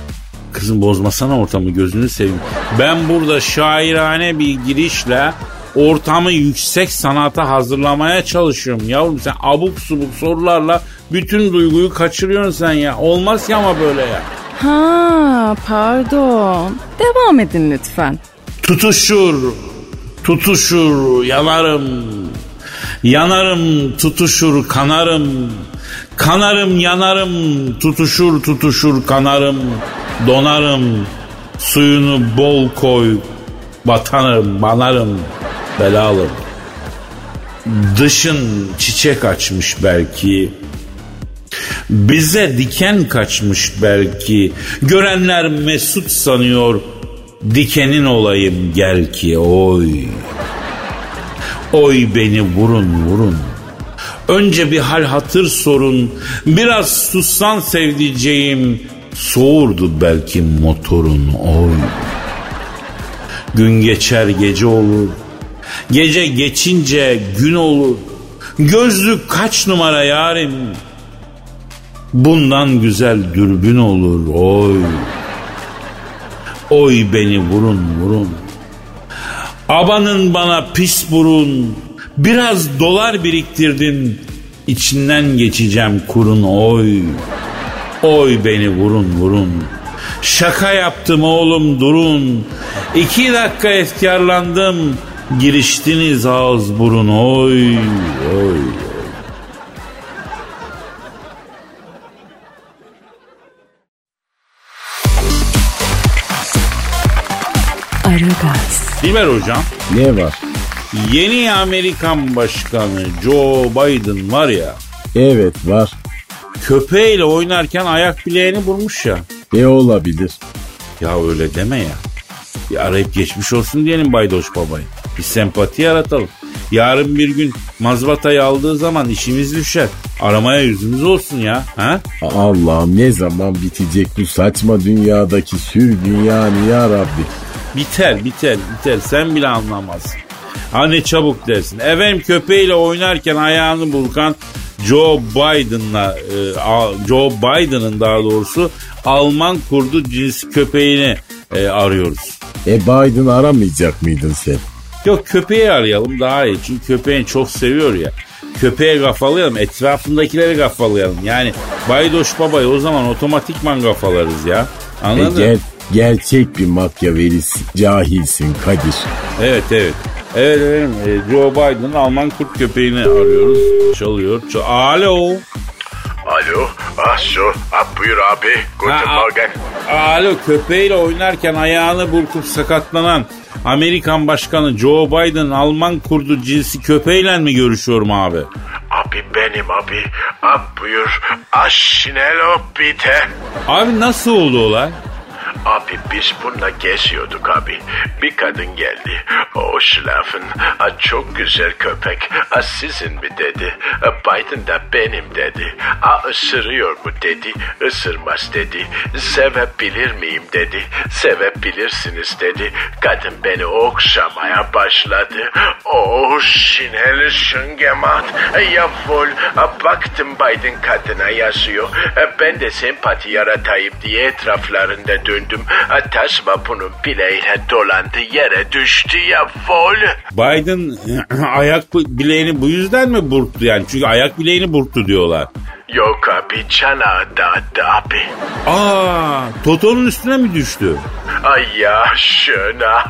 Kızım 0.53 0.83
bozmasana 0.83 1.41
ortamı 1.41 1.71
gözünü 1.71 2.09
seveyim. 2.09 2.41
Ben 2.79 3.09
burada 3.09 3.41
şairane 3.41 4.39
bir 4.39 4.59
girişle 4.67 5.33
ortamı 5.75 6.33
yüksek 6.33 6.93
sanata 6.93 7.49
hazırlamaya 7.49 8.25
çalışıyorum. 8.25 8.89
Yavrum 8.89 9.21
sen 9.21 9.35
abuk 9.41 9.81
subuk 9.81 10.15
sorularla 10.15 10.83
bütün 11.13 11.53
duyguyu 11.53 11.91
kaçırıyorsun 11.91 12.51
sen 12.51 12.73
ya. 12.73 12.99
Olmaz 12.99 13.47
ki 13.47 13.55
ama 13.55 13.81
böyle 13.81 14.01
ya. 14.01 14.23
Ha 14.63 15.57
pardon. 15.69 16.77
Devam 16.99 17.41
edin 17.41 17.71
lütfen. 17.71 18.19
Tutuşur, 18.63 19.53
tutuşur, 20.25 21.25
yanarım. 21.25 22.05
Yanarım, 23.03 23.97
tutuşur, 23.97 24.69
kanarım. 24.69 25.53
Kanarım, 26.17 26.81
yanarım, 26.81 27.33
tutuşur, 27.79 28.43
tutuşur, 28.43 29.07
kanarım. 29.07 29.57
Donarım, 30.27 31.07
suyunu 31.59 32.37
bol 32.37 32.69
koy, 32.69 33.17
batanırım, 33.85 34.63
banarım, 34.63 35.19
belalım. 35.81 36.31
Dışın 37.99 38.69
çiçek 38.79 39.25
açmış 39.25 39.77
belki, 39.83 40.51
bize 41.91 42.59
diken 42.59 43.09
kaçmış 43.09 43.73
belki. 43.83 44.53
Görenler 44.83 45.49
mesut 45.49 46.11
sanıyor. 46.11 46.81
Dikenin 47.55 48.05
olayım 48.05 48.73
gel 48.75 49.13
ki 49.13 49.39
oy. 49.39 50.05
Oy 51.73 52.09
beni 52.15 52.43
vurun 52.43 53.05
vurun. 53.07 53.37
Önce 54.29 54.71
bir 54.71 54.79
hal 54.79 55.05
hatır 55.05 55.47
sorun. 55.47 56.15
Biraz 56.47 57.11
sussan 57.11 57.61
sevdiceğim. 57.61 58.83
Soğurdu 59.15 60.01
belki 60.01 60.43
motorun 60.43 61.33
oy. 61.35 61.75
Gün 63.55 63.81
geçer 63.81 64.29
gece 64.29 64.67
olur. 64.67 65.09
Gece 65.91 66.27
geçince 66.27 67.21
gün 67.39 67.55
olur. 67.55 67.97
Gözlük 68.59 69.29
kaç 69.29 69.67
numara 69.67 70.05
yarim? 70.05 70.53
Bundan 72.13 72.81
güzel 72.81 73.35
dürbün 73.35 73.77
olur 73.77 74.27
oy. 74.35 74.77
Oy 76.71 77.07
beni 77.13 77.39
vurun 77.39 77.81
vurun. 78.01 78.29
Abanın 79.69 80.35
bana 80.35 80.67
pis 80.75 81.11
burun. 81.11 81.77
Biraz 82.19 82.81
dolar 82.81 83.25
biriktirdim. 83.25 84.19
İçinden 84.67 85.37
geçeceğim 85.37 86.03
kurun 86.09 86.43
oy. 86.43 87.03
Oy 88.03 88.45
beni 88.45 88.69
vurun 88.69 89.07
vurun. 89.21 89.65
Şaka 90.23 90.73
yaptım 90.73 91.23
oğlum 91.23 91.81
durun. 91.81 92.45
İki 92.95 93.33
dakika 93.33 93.69
efkarlandım. 93.69 94.97
Giriştiniz 95.39 96.27
ağız 96.27 96.79
burun 96.79 97.09
oy 97.09 97.79
oy. 98.37 98.59
Dilber 109.03 109.27
hocam 109.27 109.63
Ne 109.95 110.23
var? 110.23 110.35
yeni 111.13 111.53
Amerikan 111.53 112.37
başkanı 112.37 113.07
Joe 113.25 113.65
Biden 113.71 114.33
var 114.33 114.49
ya 114.49 114.75
Evet 115.17 115.55
var. 115.65 115.91
köpeğiyle 116.65 117.25
oynarken 117.25 117.87
ayak 117.87 118.27
bileğini 118.27 118.59
vurmuş 118.59 119.07
ya. 119.07 119.19
Ne 119.53 119.67
olabilir? 119.67 120.33
Ya 121.01 121.29
öyle 121.29 121.55
deme 121.55 121.79
ya. 121.79 121.95
Bir 122.71 122.87
arayıp 122.87 123.15
geçmiş 123.15 123.53
olsun 123.53 123.85
diyelim 123.87 124.13
Baydoş 124.13 124.47
babayı. 124.57 124.85
Bir 125.21 125.25
sempati 125.25 125.83
yaratalım. 125.83 126.29
Yarın 126.73 127.19
bir 127.19 127.29
gün 127.29 127.53
mazbatayı 127.79 128.45
aldığı 128.45 128.77
zaman 128.77 129.09
işimiz 129.09 129.55
düşer. 129.55 129.89
Aramaya 130.21 130.61
yüzümüz 130.61 131.05
olsun 131.05 131.39
ya. 131.39 131.65
Ha? 131.77 132.01
Allah'ım 132.23 132.97
ne 132.97 133.13
zaman 133.13 133.55
bitecek 133.55 134.09
bu 134.19 134.27
saçma 134.27 134.81
dünyadaki 134.81 135.59
sür 135.59 136.05
dünyanı 136.05 136.71
ya 136.71 136.91
Rabbi. 136.91 137.25
Biter 137.77 138.25
biter 138.25 138.57
biter 138.79 138.99
sen 139.07 139.37
bile 139.37 139.49
anlamazsın. 139.49 140.21
Ha 140.73 140.87
ne 140.87 141.03
çabuk 141.03 141.47
dersin. 141.47 141.79
Efendim 141.79 142.23
köpeğiyle 142.27 142.75
oynarken 142.75 143.37
ayağını 143.37 143.93
burkan 143.93 144.37
Joe 144.87 145.21
Biden'la 145.35 146.19
e, 146.19 147.09
Joe 147.09 147.31
Biden'ın 147.31 148.01
daha 148.01 148.19
doğrusu 148.19 148.71
Alman 149.05 149.59
kurdu 149.71 150.03
cinsi 150.05 150.51
köpeğini 150.51 151.17
e, 151.57 151.67
arıyoruz. 151.67 152.39
E 152.67 152.81
Biden 152.81 153.27
aramayacak 153.27 154.03
mıydın 154.03 154.33
sen? 154.33 154.57
Yok 155.05 155.27
köpeği 155.27 155.71
arayalım 155.73 156.21
daha 156.21 156.47
iyi. 156.47 156.57
Çünkü 156.67 156.87
köpeğini 156.87 157.27
çok 157.27 157.51
seviyor 157.51 157.95
ya. 157.95 158.11
Köpeğe 158.61 159.01
kafalayalım. 159.03 159.59
Etrafındakileri 159.59 160.57
kafalayalım. 160.59 161.19
Yani 161.25 161.53
Baydoş 161.89 162.39
babayı 162.39 162.69
o 162.69 162.79
zaman 162.79 163.07
otomatikman 163.09 163.83
kafalarız 163.83 164.47
ya. 164.47 164.67
E 165.03 165.07
Anladın? 165.07 165.37
gel, 165.39 165.59
gerçek 165.93 166.59
bir 166.59 166.67
makyavelisin, 166.67 167.63
cahilsin 167.77 168.57
Kadir. 168.65 168.95
Evet 169.43 169.65
evet. 169.71 169.95
Evet 170.37 170.59
efendim 170.61 170.95
e, 171.29 171.31
Joe 171.33 171.51
Biden'ın 171.51 171.93
Alman 171.93 172.31
kurt 172.31 172.59
köpeğini 172.59 173.01
arıyoruz. 173.01 173.59
Çalıyor. 173.99 174.43
Çal- 174.53 174.61
Alo. 174.67 175.33
Alo, 176.27 176.69
ah 176.99 177.19
şu, 177.19 177.53
ah 177.73 177.87
buyur 177.99 178.19
abi, 178.33 178.49
guten 178.79 179.09
Morgen. 179.15 179.51
Alo 179.91 180.33
köpeğiyle 180.47 180.95
oynarken 180.95 181.55
ayağını 181.55 182.13
burkup 182.13 182.45
sakatlanan 182.45 183.25
Amerikan 183.65 184.27
Başkanı 184.27 184.79
Joe 184.79 185.07
Biden 185.11 185.51
Alman 185.51 185.99
kurdu 185.99 186.43
cinsi 186.43 186.83
köpeğiyle 186.83 187.39
mi 187.39 187.55
görüşüyorum 187.55 188.13
abi? 188.13 188.39
Abi 188.91 189.25
benim 189.35 189.71
abi, 189.71 190.05
ah 190.43 190.63
buyur, 190.81 191.21
schnell 191.69 192.37
bitte. 192.81 193.29
Abi 193.69 194.01
nasıl 194.01 194.31
oldu 194.37 194.59
olay? 194.59 194.91
Abi 195.65 195.99
biz 196.13 196.35
bununla 196.43 196.71
geziyorduk 196.71 197.51
abi. 197.51 197.79
Bir 198.23 198.37
kadın 198.37 198.77
geldi. 198.77 199.23
O 199.55 199.81
schlafen. 199.81 200.43
Ah, 200.79 200.99
çok 200.99 201.37
güzel 201.37 201.73
köpek. 201.79 202.31
Ah, 202.51 202.63
sizin 202.63 203.13
mi 203.13 203.29
dedi. 203.39 203.79
Ah, 204.03 204.13
Biden 204.25 204.67
da 204.67 204.81
benim 204.93 205.35
dedi. 205.35 205.77
Ah, 206.03 206.25
ısırıyor 206.25 206.91
mu 206.91 207.13
dedi. 207.23 207.53
Isırmaz 207.87 208.51
dedi. 208.55 208.87
Sevebilir 209.19 210.13
miyim 210.13 210.43
dedi. 210.53 210.83
Sevebilirsiniz 211.11 212.41
dedi. 212.41 212.73
Kadın 213.01 213.35
beni 213.45 213.67
okşamaya 213.67 214.67
başladı. 214.75 215.51
Oh 215.85 216.41
schön 216.41 217.77
gemacht. 217.77 218.25
Ah, 218.55 218.61
Jawohl. 218.75 219.29
Ah, 219.57 219.85
Baktım 219.85 220.35
Biden 220.35 220.81
kadına 220.83 221.29
yazıyor. 221.29 221.89
Ah, 222.17 222.39
Ben 222.41 222.61
de 222.61 222.71
sempati 222.71 223.31
yaratayım 223.31 223.95
diye 224.03 224.27
etraflarında 224.27 225.27
döndüm. 225.27 225.50
Ah, 225.91 226.01
Tasma 226.11 226.53
bunun 226.69 226.91
bileğiyle 227.05 227.57
dolandı 227.71 228.19
yere 228.33 228.73
düştü 228.73 229.19
Jawohl. 229.19 229.97
Biden 230.33 230.97
ayak 231.57 231.85
bileğini 231.95 232.61
bu 232.61 232.69
yüzden 232.69 233.09
mi 233.09 233.31
burktu 233.31 233.65
yani? 233.65 233.85
Çünkü 233.91 234.07
ayak 234.07 234.39
bileğini 234.39 234.73
burktu 234.73 235.07
diyorlar. 235.07 235.49
Yok 235.89 236.29
abi 236.29 236.65
canağı 236.69 237.25
dağıttı 237.37 237.85
abi. 237.85 238.23
Aa, 238.67 239.41
Toto'nun 239.65 240.07
üstüne 240.07 240.37
mi 240.37 240.55
düştü? 240.55 240.97
Ay 241.45 241.67
ya 241.79 242.05
şuna. 242.17 243.05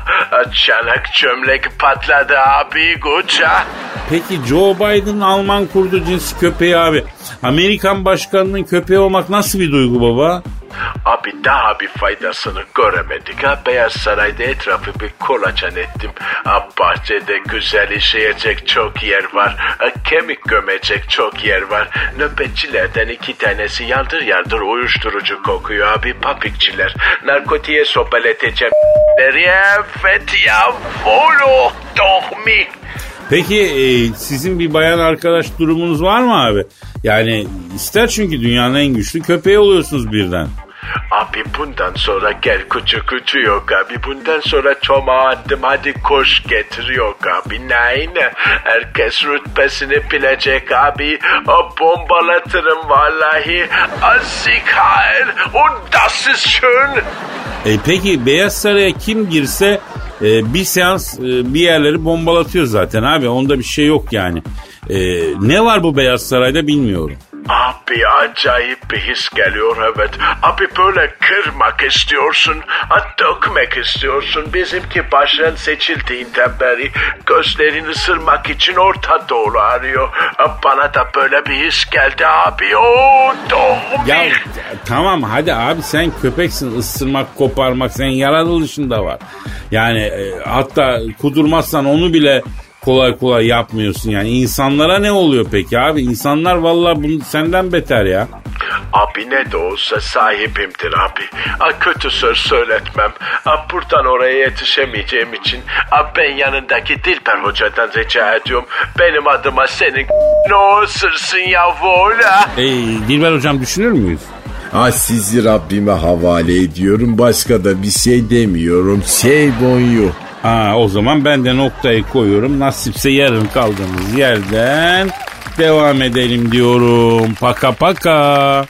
Çanak 0.66 1.14
çömlek 1.14 1.78
patladı 1.78 2.38
abi 2.38 3.00
Guca. 3.00 3.50
Peki 4.10 4.46
Joe 4.48 4.74
Biden 4.74 5.20
Alman 5.20 5.66
kurdu 5.66 6.04
cinsi 6.04 6.38
köpeği 6.38 6.76
abi. 6.76 7.04
Amerikan 7.42 8.04
başkanının 8.04 8.62
köpeği 8.64 8.98
olmak 9.00 9.30
nasıl 9.30 9.60
bir 9.60 9.72
duygu 9.72 10.00
baba? 10.00 10.42
Abi 11.04 11.44
daha 11.44 11.80
bir 11.80 11.88
faydasını 11.88 12.62
göremedik. 12.74 13.44
Ha, 13.44 13.60
Beyaz 13.66 13.92
Saray'da 13.92 14.42
etrafı 14.42 15.00
bir 15.00 15.10
kolaçan 15.20 15.76
ettim. 15.76 16.10
Ha, 16.44 16.68
bahçede 16.80 17.38
güzel 17.38 17.90
işleyecek 17.90 18.68
çok 18.68 19.02
yer 19.02 19.34
var. 19.34 19.54
Ha, 19.58 19.86
kemik 20.08 20.48
gömecek 20.48 21.10
çok 21.10 21.44
yer 21.44 21.62
var. 21.62 21.88
Nöbetçilerden 22.18 23.08
iki 23.08 23.38
tanesi 23.38 23.84
yardır 23.84 24.22
yardır 24.22 24.60
uyuşturucu 24.60 25.42
kokuyor 25.42 25.92
abi 25.92 26.14
papikçiler. 26.14 26.94
Narkotiğe 27.24 27.84
sopaleteceğim. 27.84 28.72
Nereye 29.18 29.62
evet 30.04 30.46
ya 30.46 30.72
volo 31.04 31.72
dohmi. 31.98 32.68
Peki 33.30 33.60
e, 33.60 34.12
sizin 34.14 34.58
bir 34.58 34.74
bayan 34.74 34.98
arkadaş 34.98 35.58
durumunuz 35.58 36.02
var 36.02 36.22
mı 36.22 36.44
abi? 36.44 36.64
Yani 37.04 37.46
ister 37.76 38.08
çünkü 38.08 38.40
dünyanın 38.40 38.74
en 38.74 38.94
güçlü 38.94 39.20
köpeği 39.20 39.58
oluyorsunuz 39.58 40.12
birden. 40.12 40.48
Abi 41.10 41.44
bundan 41.58 41.94
sonra 41.94 42.32
gel 42.32 42.68
kucu 42.68 43.06
kucu 43.06 43.40
yok 43.40 43.72
abi. 43.72 44.02
Bundan 44.06 44.40
sonra 44.40 44.80
çomağı 44.80 45.28
attım 45.28 45.60
hadi 45.62 45.92
koş 46.02 46.42
getir 46.42 46.88
yok 46.88 47.18
abi. 47.26 47.68
Nein 47.68 48.10
herkes 48.64 49.24
rütbesini 49.24 50.10
bilecek 50.10 50.72
abi. 50.72 51.18
O 51.48 51.70
bombalatırım 51.80 52.88
vallahi. 52.88 53.68
Azikair 54.02 55.26
und 55.54 55.92
das 55.92 56.26
ist 56.28 56.48
schön. 56.48 57.02
E, 57.66 57.78
peki 57.86 58.26
Beyaz 58.26 58.56
Saray'a 58.62 58.92
kim 58.92 59.30
girse 59.30 59.80
e, 60.22 60.54
bir 60.54 60.64
seans 60.64 61.18
e, 61.18 61.22
bir 61.54 61.60
yerleri 61.60 62.04
bombalatıyor 62.04 62.64
zaten 62.66 63.02
abi. 63.02 63.28
Onda 63.28 63.58
bir 63.58 63.64
şey 63.64 63.86
yok 63.86 64.12
yani. 64.12 64.42
E, 64.90 64.98
ne 65.40 65.64
var 65.64 65.82
bu 65.82 65.96
Beyaz 65.96 66.28
Saray'da 66.28 66.66
bilmiyorum. 66.66 67.16
Abi 67.50 68.06
acayip 68.06 68.90
bir 68.90 68.98
his 68.98 69.28
geliyor 69.28 69.76
evet. 69.96 70.10
Abi 70.42 70.68
böyle 70.78 71.14
kırmak 71.20 71.82
istiyorsun, 71.82 72.56
dökmek 73.18 73.76
istiyorsun. 73.76 74.44
Bizimki 74.54 75.12
başkan 75.12 75.54
seçildiğinden 75.54 76.50
beri 76.60 76.90
gözlerini 77.26 77.88
ısırmak 77.88 78.50
için 78.50 78.74
Orta 78.74 79.28
Doğu 79.28 79.58
arıyor. 79.58 80.08
Bana 80.64 80.94
da 80.94 81.10
böyle 81.16 81.46
bir 81.46 81.66
his 81.66 81.90
geldi 81.90 82.26
abi. 82.26 82.76
O 82.76 83.34
Doğu 83.50 84.06
Ya 84.06 84.24
tamam 84.84 85.22
hadi 85.22 85.54
abi 85.54 85.82
sen 85.82 86.12
köpeksin 86.22 86.78
ısırmak 86.78 87.36
koparmak 87.36 87.92
senin 87.92 88.10
yaratılışında 88.10 89.04
var. 89.04 89.18
Yani 89.70 90.00
e, 90.00 90.44
hatta 90.46 90.98
kudurmazsan 91.20 91.84
onu 91.84 92.14
bile 92.14 92.42
kolay 92.84 93.18
kolay 93.18 93.46
yapmıyorsun 93.46 94.10
yani. 94.10 94.30
insanlara 94.30 94.98
ne 94.98 95.12
oluyor 95.12 95.46
peki 95.50 95.78
abi? 95.78 96.02
İnsanlar 96.02 96.54
vallahi 96.56 97.02
bunu 97.02 97.20
senden 97.24 97.72
beter 97.72 98.04
ya. 98.04 98.28
Abi 98.92 99.30
ne 99.30 99.52
de 99.52 99.56
olsa 99.56 100.00
sahibimdir 100.00 100.92
abi. 100.92 101.22
A, 101.60 101.78
kötü 101.78 102.10
söz 102.10 102.36
söyletmem. 102.38 103.12
A, 103.46 103.70
buradan 103.72 104.06
oraya 104.06 104.38
yetişemeyeceğim 104.38 105.34
için 105.34 105.60
a, 105.90 106.16
ben 106.16 106.32
yanındaki 106.36 107.04
Dilber 107.04 107.38
Hoca'dan 107.42 107.90
rica 107.96 108.34
ediyorum. 108.34 108.66
Benim 108.98 109.28
adıma 109.28 109.66
senin 109.66 110.06
ne 110.50 110.82
ısırsın 110.84 111.38
ya 111.38 111.68
vola. 111.82 112.50
Ey 112.56 112.84
Dilber 113.08 113.32
hocam 113.32 113.60
düşünür 113.60 113.92
müyüz? 113.92 114.20
Ha 114.72 114.92
sizi 114.92 115.44
Rabbime 115.44 115.92
havale 115.92 116.62
ediyorum. 116.62 117.18
Başka 117.18 117.64
da 117.64 117.82
bir 117.82 117.90
şey 117.90 118.30
demiyorum. 118.30 119.02
Şey 119.22 119.50
bonyu. 119.60 120.10
Ha 120.42 120.74
o 120.76 120.88
zaman 120.88 121.24
ben 121.24 121.44
de 121.44 121.56
noktayı 121.56 122.02
koyuyorum. 122.02 122.60
Nasipse 122.60 123.10
yarın 123.10 123.46
kaldığımız 123.46 124.14
yerden 124.18 125.10
devam 125.58 126.02
edelim 126.02 126.52
diyorum. 126.52 127.34
Paka 127.40 127.72
paka. 127.72 128.66